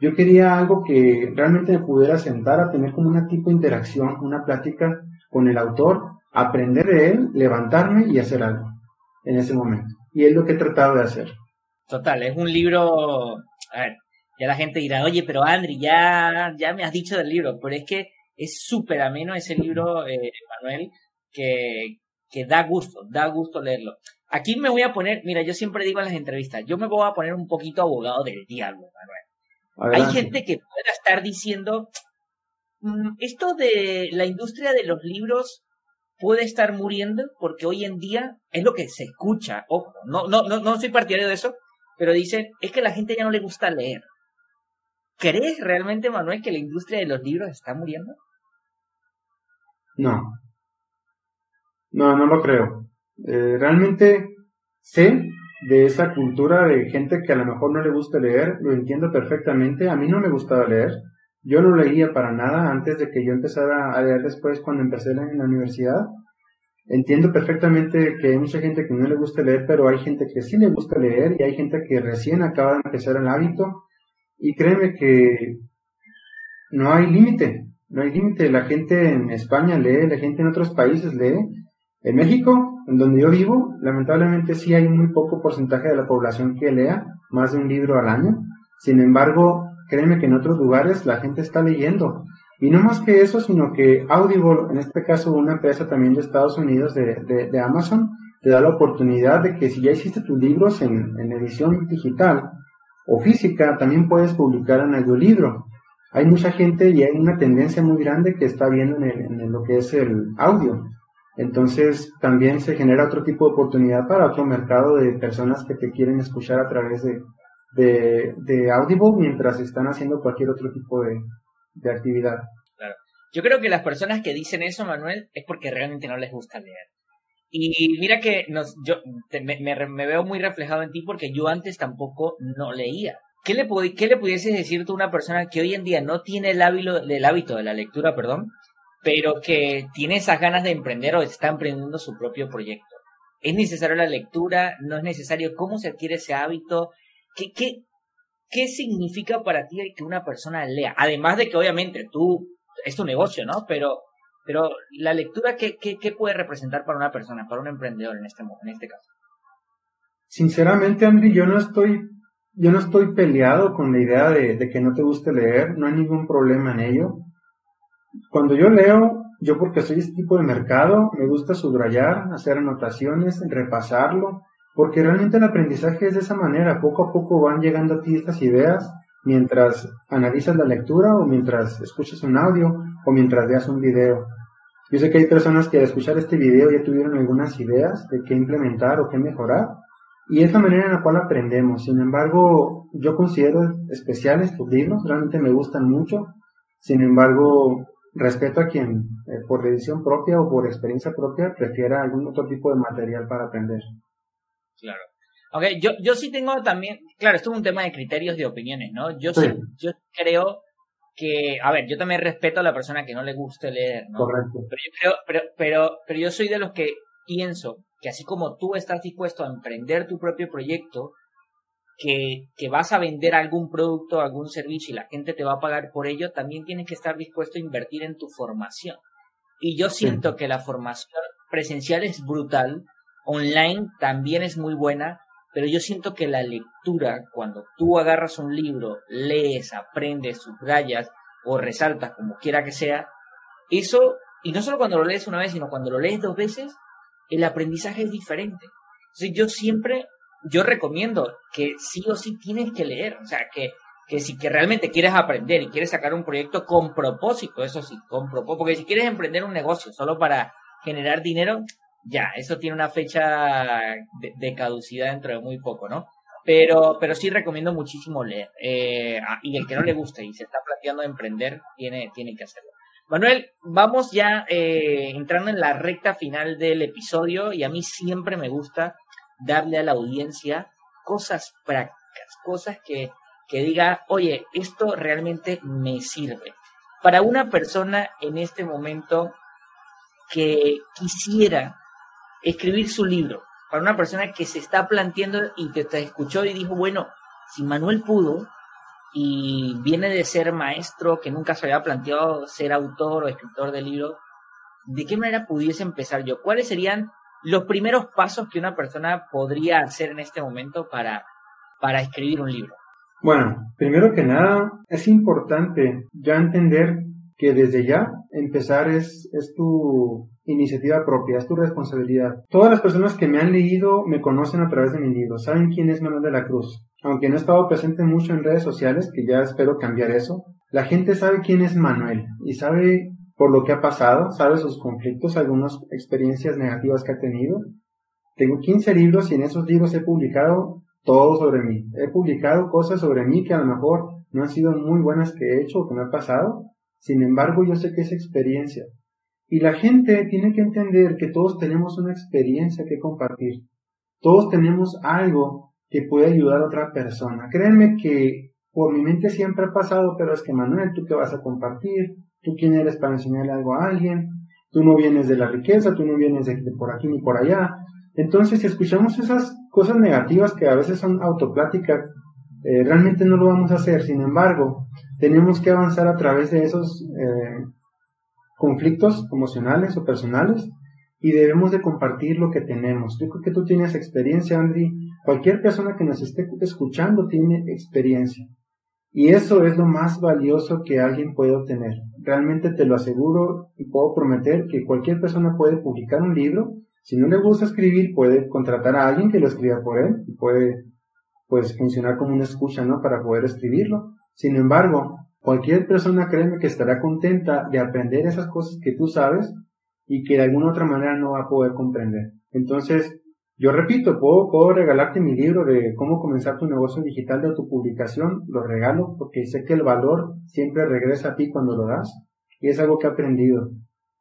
[0.00, 4.16] Yo quería algo que realmente me pudiera sentar a tener como una tipo de interacción,
[4.20, 5.00] una plática
[5.30, 6.02] con el autor,
[6.32, 8.68] aprender de él, levantarme y hacer algo
[9.24, 9.94] en ese momento.
[10.12, 11.32] Y es lo que he tratado de hacer.
[11.88, 13.36] Total, es un libro,
[13.72, 13.96] a ver,
[14.38, 17.76] ya la gente dirá, oye, pero Andri, ya, ya me has dicho del libro, pero
[17.76, 20.90] es que es súper ameno ese libro, eh, Manuel,
[21.30, 21.98] que,
[22.28, 23.92] que da gusto, da gusto leerlo.
[24.34, 27.06] Aquí me voy a poner, mira, yo siempre digo en las entrevistas, yo me voy
[27.06, 28.88] a poner un poquito abogado del diablo,
[29.76, 29.94] Manuel.
[29.94, 31.88] Hay gente que pueda estar diciendo,
[32.80, 35.62] mm, esto de la industria de los libros
[36.18, 40.42] puede estar muriendo porque hoy en día es lo que se escucha, ojo, no, no,
[40.42, 41.54] no, no soy partidario de eso,
[41.96, 44.02] pero dicen, es que la gente ya no le gusta leer.
[45.16, 48.14] ¿Crees realmente, Manuel, que la industria de los libros está muriendo?
[49.96, 50.20] No,
[51.92, 52.93] no, no lo creo.
[53.18, 54.28] Eh, realmente
[54.80, 55.28] sé
[55.68, 59.10] de esa cultura de gente que a lo mejor no le gusta leer, lo entiendo
[59.10, 59.88] perfectamente.
[59.88, 60.92] A mí no me gustaba leer.
[61.42, 65.12] Yo no leía para nada antes de que yo empezara a leer después cuando empecé
[65.12, 66.06] en la universidad.
[66.86, 70.42] Entiendo perfectamente que hay mucha gente que no le gusta leer, pero hay gente que
[70.42, 73.84] sí le gusta leer y hay gente que recién acaba de empezar el hábito.
[74.38, 75.58] Y créeme que
[76.72, 78.50] no hay límite, no hay límite.
[78.50, 81.38] La gente en España lee, la gente en otros países lee
[82.04, 86.54] en México, en donde yo vivo, lamentablemente sí hay muy poco porcentaje de la población
[86.54, 88.38] que lea más de un libro al año.
[88.78, 92.24] Sin embargo, créeme que en otros lugares la gente está leyendo.
[92.60, 96.20] Y no más que eso, sino que Audible, en este caso una empresa también de
[96.20, 98.10] Estados Unidos, de, Amazon,
[98.42, 102.52] te da la oportunidad de que si ya hiciste tus libros en, en edición digital,
[103.06, 105.66] o física, también puedes publicar en audiolibro.
[106.12, 109.78] Hay mucha gente y hay una tendencia muy grande que está viendo en, lo que
[109.78, 110.84] es el audio.
[111.36, 115.90] Entonces también se genera otro tipo de oportunidad para otro mercado de personas que te
[115.90, 117.20] quieren escuchar a través de,
[117.76, 121.16] de, de Audible mientras están haciendo cualquier otro tipo de,
[121.74, 122.36] de actividad.
[122.76, 122.94] Claro.
[123.32, 126.60] Yo creo que las personas que dicen eso, Manuel, es porque realmente no les gusta
[126.60, 126.86] leer.
[127.56, 128.96] Y mira que nos, yo
[129.30, 133.18] me, me, veo muy reflejado en ti porque yo antes tampoco no leía.
[133.44, 136.22] ¿Qué le, ¿Qué le pudieses decir tú a una persona que hoy en día no
[136.22, 138.48] tiene el hábito, el hábito de la lectura, perdón,
[139.04, 142.96] pero que tiene esas ganas de emprender o está emprendiendo su propio proyecto?
[143.40, 144.76] ¿Es necesario la lectura?
[144.80, 145.54] ¿No es necesario?
[145.54, 146.90] ¿Cómo se adquiere ese hábito?
[147.36, 147.82] ¿Qué, qué,
[148.48, 150.94] qué significa para ti que una persona lea?
[150.96, 152.48] Además de que obviamente tú,
[152.84, 153.64] es tu negocio, ¿no?
[153.68, 154.00] Pero,
[154.46, 158.24] pero la lectura, ¿qué, qué, qué puede representar para una persona, para un emprendedor en
[158.24, 159.10] este, en este caso?
[160.26, 162.00] Sinceramente, Andy, yo no estoy
[162.56, 165.86] yo no estoy peleado con la idea de, de, que no te guste leer, no
[165.86, 167.23] hay ningún problema en ello.
[168.30, 173.42] Cuando yo leo, yo porque soy este tipo de mercado, me gusta subrayar, hacer anotaciones,
[173.48, 174.42] repasarlo,
[174.74, 178.16] porque realmente el aprendizaje es de esa manera, poco a poco van llegando a ti
[178.16, 178.92] estas ideas
[179.24, 182.74] mientras analizas la lectura o mientras escuchas un audio
[183.06, 184.26] o mientras veas un video.
[184.90, 188.22] Yo sé que hay personas que al escuchar este video ya tuvieron algunas ideas de
[188.22, 189.68] qué implementar o qué mejorar
[190.28, 191.84] y es la manera en la cual aprendemos.
[191.84, 193.60] Sin embargo, yo considero
[193.90, 196.26] especiales estos libros, realmente me gustan mucho.
[196.80, 202.26] Sin embargo, respeto a quien eh, por decisión propia o por experiencia propia prefiera algún
[202.26, 203.80] otro tipo de material para aprender.
[204.78, 205.00] Claro.
[205.52, 208.90] Ok, yo, yo sí tengo también, claro, esto es un tema de criterios de opiniones,
[208.92, 209.16] ¿no?
[209.18, 209.52] Yo sí.
[209.76, 210.62] yo creo
[211.14, 214.18] que, a ver, yo también respeto a la persona que no le guste leer, ¿no?
[214.18, 214.58] Correcto.
[214.68, 216.94] Pero yo creo, pero, pero, pero yo soy de los que
[217.26, 221.12] pienso que así como tú estás dispuesto a emprender tu propio proyecto,
[221.96, 225.60] que, que, vas a vender algún producto, algún servicio y la gente te va a
[225.60, 228.96] pagar por ello, también tienes que estar dispuesto a invertir en tu formación.
[229.60, 232.84] Y yo siento que la formación presencial es brutal,
[233.24, 235.20] online también es muy buena,
[235.54, 241.08] pero yo siento que la lectura, cuando tú agarras un libro, lees, aprendes, subrayas
[241.44, 243.08] o resaltas, como quiera que sea,
[243.70, 246.74] eso, y no solo cuando lo lees una vez, sino cuando lo lees dos veces,
[247.30, 248.66] el aprendizaje es diferente.
[249.14, 250.06] Entonces yo siempre,
[250.50, 253.70] yo recomiendo que sí o sí tienes que leer, o sea, que,
[254.06, 257.96] que si que realmente quieres aprender y quieres sacar un proyecto con propósito, eso sí,
[258.08, 260.52] con propósito, porque si quieres emprender un negocio solo para
[260.84, 261.64] generar dinero,
[262.04, 263.80] ya, eso tiene una fecha
[264.20, 266.06] de, caducidad dentro de muy poco, ¿no?
[266.44, 268.50] Pero, pero sí recomiendo muchísimo leer.
[268.62, 272.44] Eh, y el que no le guste y se está planteando emprender, tiene, tiene que
[272.44, 272.68] hacerlo.
[273.08, 278.36] Manuel, vamos ya eh, entrando en la recta final del episodio y a mí siempre
[278.36, 278.96] me gusta
[279.38, 280.72] darle a la audiencia
[281.04, 283.12] cosas prácticas, cosas que,
[283.48, 286.54] que diga, oye, esto realmente me sirve.
[287.02, 289.34] Para una persona en este momento
[290.30, 291.80] que quisiera
[292.42, 296.52] escribir su libro, para una persona que se está planteando y te, te escuchó y
[296.52, 297.08] dijo, bueno,
[297.54, 298.48] si Manuel pudo,
[299.16, 303.80] y viene de ser maestro que nunca se había planteado ser autor o escritor de
[303.80, 304.16] libros,
[304.86, 306.42] ¿de qué manera pudiese empezar yo?
[306.42, 307.12] ¿Cuáles serían
[307.44, 311.24] los primeros pasos que una persona podría hacer en este momento para,
[311.80, 312.74] para escribir un libro?
[313.22, 317.04] Bueno, primero que nada, es importante ya entender
[317.36, 322.44] que desde ya empezar es, es tu iniciativa propia, es tu responsabilidad.
[322.50, 325.70] Todas las personas que me han leído me conocen a través de mi libro, saben
[325.70, 326.86] quién es Manuel de la Cruz.
[327.02, 330.84] Aunque no he estado presente mucho en redes sociales, que ya espero cambiar eso, la
[330.84, 335.36] gente sabe quién es Manuel y sabe por lo que ha pasado, sabe sus conflictos,
[335.36, 337.60] algunas experiencias negativas que ha tenido.
[338.36, 341.84] Tengo 15 libros y en esos libros he publicado todo sobre mí.
[341.96, 345.44] He publicado cosas sobre mí que a lo mejor no han sido muy buenas que
[345.44, 346.64] he hecho o que me ha pasado,
[346.98, 348.84] sin embargo, yo sé que es experiencia.
[349.46, 353.62] Y la gente tiene que entender que todos tenemos una experiencia que compartir.
[354.20, 357.48] Todos tenemos algo que puede ayudar a otra persona.
[357.50, 361.34] Créanme que por mi mente siempre ha pasado, pero es que Manuel, ¿tú qué vas
[361.34, 362.16] a compartir?
[362.44, 364.28] ¿Tú quién eres para enseñarle algo a alguien?
[364.70, 367.70] Tú no vienes de la riqueza, tú no vienes de, por aquí ni por allá.
[368.14, 372.00] Entonces, si escuchamos esas cosas negativas que a veces son autopláticas,
[372.64, 374.02] eh, realmente no lo vamos a hacer.
[374.02, 374.86] Sin embargo,
[375.18, 377.64] tenemos que avanzar a través de esos eh,
[378.56, 380.70] conflictos emocionales o personales
[381.20, 383.16] y debemos de compartir lo que tenemos.
[383.18, 384.92] Yo creo que tú tienes experiencia, Andri.
[385.24, 388.46] Cualquier persona que nos esté escuchando tiene experiencia.
[389.10, 391.94] Y eso es lo más valioso que alguien puede obtener.
[392.24, 396.74] Realmente te lo aseguro y puedo prometer que cualquier persona puede publicar un libro.
[397.02, 400.32] Si no le gusta escribir, puede contratar a alguien que lo escriba por él y
[400.32, 400.84] puede
[401.46, 403.02] pues funcionar como una escucha, ¿no?
[403.02, 404.14] Para poder escribirlo.
[404.32, 409.52] Sin embargo, cualquier persona créeme que estará contenta de aprender esas cosas que tú sabes
[410.06, 412.32] y que de alguna otra manera no va a poder comprender.
[412.50, 413.20] Entonces,
[413.56, 418.42] yo repito, puedo, puedo regalarte mi libro de cómo comenzar tu negocio digital de autopublicación,
[418.48, 422.12] lo regalo porque sé que el valor siempre regresa a ti cuando lo das
[422.60, 423.70] y es algo que he aprendido.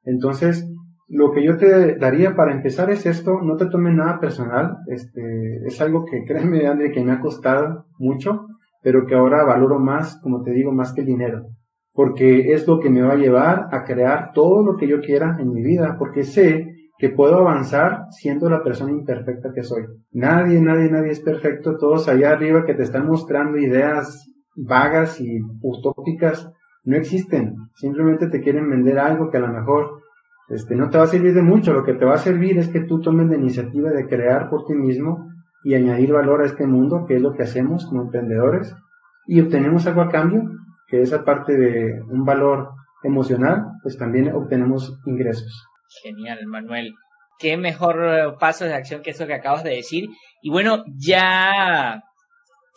[0.04, 0.70] Entonces,
[1.08, 5.66] lo que yo te daría para empezar es esto, no te tomes nada personal, este,
[5.66, 8.48] es algo que créeme, André, que me ha costado mucho,
[8.82, 11.48] pero que ahora valoro más, como te digo, más que el dinero,
[11.94, 15.38] porque es lo que me va a llevar a crear todo lo que yo quiera
[15.40, 16.74] en mi vida, porque sé
[17.04, 19.84] que puedo avanzar siendo la persona imperfecta que soy.
[20.14, 21.76] Nadie, nadie, nadie es perfecto.
[21.78, 24.26] Todos allá arriba que te están mostrando ideas
[24.56, 26.50] vagas y utópicas
[26.86, 27.56] no existen.
[27.76, 30.00] Simplemente te quieren vender algo que a lo mejor
[30.48, 31.74] este, no te va a servir de mucho.
[31.74, 34.64] Lo que te va a servir es que tú tomes la iniciativa de crear por
[34.66, 35.28] ti mismo
[35.66, 38.74] y añadir valor a este mundo, que es lo que hacemos como emprendedores,
[39.28, 40.50] y obtenemos algo a cambio,
[40.88, 42.70] que es aparte de un valor
[43.04, 45.68] emocional, pues también obtenemos ingresos.
[46.02, 46.94] Genial, Manuel.
[47.40, 50.10] Qué mejor eh, paso de acción que eso que acabas de decir.
[50.42, 52.04] Y bueno, ya,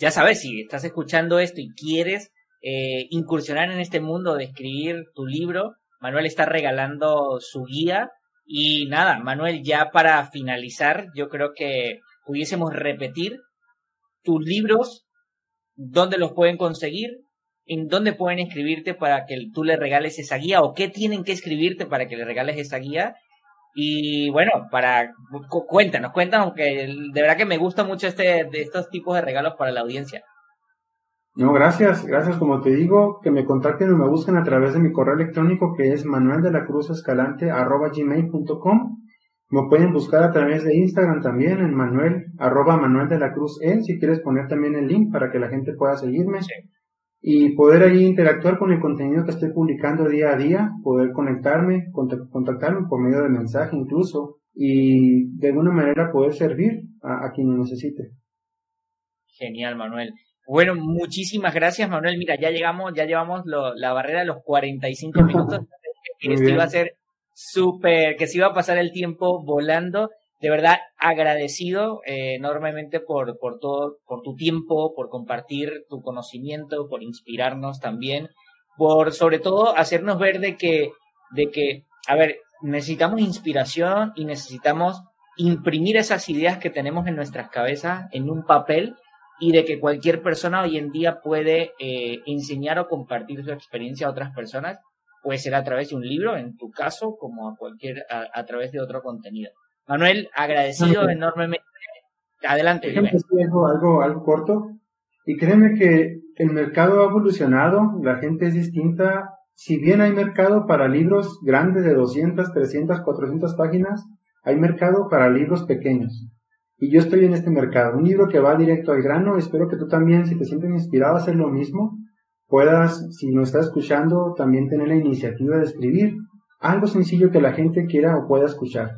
[0.01, 2.31] ya sabes, si estás escuchando esto y quieres
[2.63, 8.11] eh, incursionar en este mundo de escribir tu libro, Manuel está regalando su guía.
[8.45, 13.41] Y nada, Manuel, ya para finalizar, yo creo que pudiésemos repetir
[14.23, 15.07] tus libros,
[15.75, 17.26] dónde los pueden conseguir,
[17.67, 21.33] en dónde pueden escribirte para que tú le regales esa guía o qué tienen que
[21.33, 23.17] escribirte para que le regales esa guía.
[23.75, 25.13] Y bueno, para
[25.69, 29.55] cuéntanos, cuéntanos, que de verdad que me gusta mucho este de estos tipos de regalos
[29.59, 30.23] para la audiencia.
[31.35, 32.37] No, gracias, gracias.
[32.37, 35.75] Como te digo, que me contacten o me busquen a través de mi correo electrónico
[35.77, 38.97] que es manuel de la cruz escalante arroba gmail.com.
[39.51, 43.61] Me pueden buscar a través de Instagram también en manuel arroba manuel de la cruz
[43.61, 46.41] e, si quieres poner también el link para que la gente pueda seguirme
[47.29, 51.87] y poder ahí interactuar con el contenido que estoy publicando día a día, poder conectarme,
[51.93, 57.59] contactarme por medio de mensaje incluso y de alguna manera poder servir a, quien lo
[57.59, 58.13] necesite.
[59.27, 60.13] Genial, Manuel.
[60.47, 62.17] Bueno, muchísimas gracias, Manuel.
[62.17, 65.63] Mira, ya llegamos, ya llevamos la barrera de los 45 minutos.
[66.21, 66.93] Esto iba a ser
[67.33, 70.11] súper, que se iba a pasar el tiempo volando
[70.41, 76.89] de verdad agradecido eh, enormemente por, por todo, por tu tiempo, por compartir tu conocimiento,
[76.89, 78.29] por inspirarnos también,
[78.77, 80.91] por sobre todo hacernos ver de que,
[81.31, 85.01] de que, a ver, necesitamos inspiración y necesitamos
[85.39, 88.95] imprimir esas ideas que tenemos en nuestras cabezas en un papel
[89.39, 94.07] y de que cualquier persona hoy en día puede eh, enseñar o compartir su experiencia
[94.07, 94.79] a otras personas,
[95.23, 98.73] puede ser a través de un libro, en tu caso, como a cualquier, a través
[98.73, 99.51] de otro contenido.
[99.89, 101.65] Manuel, agradecido enormemente.
[102.47, 102.95] Adelante.
[102.97, 104.71] Algo, algo corto.
[105.27, 109.31] Y créeme que el mercado ha evolucionado, la gente es distinta.
[109.55, 114.05] Si bien hay mercado para libros grandes de 200, 300, 400 páginas,
[114.45, 116.29] hay mercado para libros pequeños.
[116.79, 117.97] Y yo estoy en este mercado.
[117.97, 119.39] Un libro que va directo al grano.
[119.39, 121.97] Espero que tú también, si te sientes inspirado a hacer lo mismo,
[122.47, 126.15] puedas, si nos estás escuchando, también tener la iniciativa de escribir
[126.61, 128.91] algo sencillo que la gente quiera o pueda escuchar.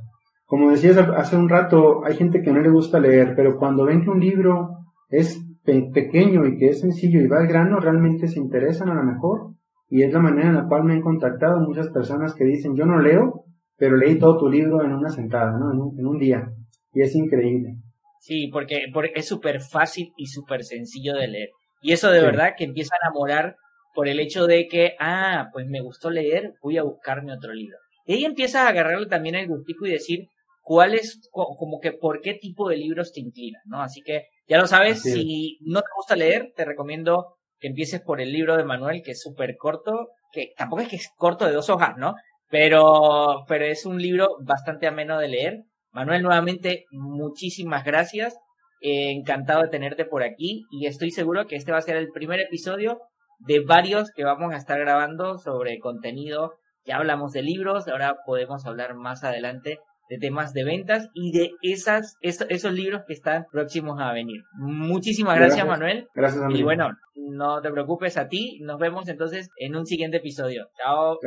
[0.48, 4.02] Como decías hace un rato, hay gente que no le gusta leer, pero cuando ven
[4.02, 4.78] que un libro
[5.10, 9.02] es pequeño y que es sencillo y va al grano, realmente se interesan a lo
[9.02, 9.52] mejor.
[9.90, 12.86] Y es la manera en la cual me han contactado muchas personas que dicen, yo
[12.86, 13.44] no leo,
[13.76, 15.70] pero leí todo tu libro en una sentada, ¿no?
[15.98, 16.48] En un, día.
[16.94, 17.74] Y es increíble.
[18.18, 21.50] Sí, porque, porque es súper fácil y súper sencillo de leer.
[21.82, 23.56] Y eso de verdad que empieza a enamorar
[23.94, 27.76] por el hecho de que, ah, pues me gustó leer, voy a buscarme otro libro.
[28.06, 30.28] Y ahí empiezas a agarrarle también el gustico y decir,
[30.68, 33.80] cuál es, como que por qué tipo de libros te inclinan, ¿no?
[33.80, 38.20] Así que ya lo sabes, si no te gusta leer, te recomiendo que empieces por
[38.20, 41.54] el libro de Manuel, que es súper corto, que tampoco es que es corto de
[41.54, 42.16] dos hojas, ¿no?
[42.50, 45.62] Pero, pero es un libro bastante ameno de leer.
[45.90, 48.36] Manuel, nuevamente, muchísimas gracias.
[48.82, 52.10] Eh, encantado de tenerte por aquí y estoy seguro que este va a ser el
[52.10, 53.00] primer episodio
[53.38, 56.56] de varios que vamos a estar grabando sobre contenido.
[56.84, 59.78] Ya hablamos de libros, ahora podemos hablar más adelante
[60.08, 64.42] de temas de ventas y de esas, esos, libros que están próximos a venir.
[64.54, 66.08] Muchísimas gracias, Manuel.
[66.14, 68.58] Gracias, Y bueno, no te preocupes a ti.
[68.62, 70.68] Nos vemos entonces en un siguiente episodio.
[70.76, 71.18] Chao.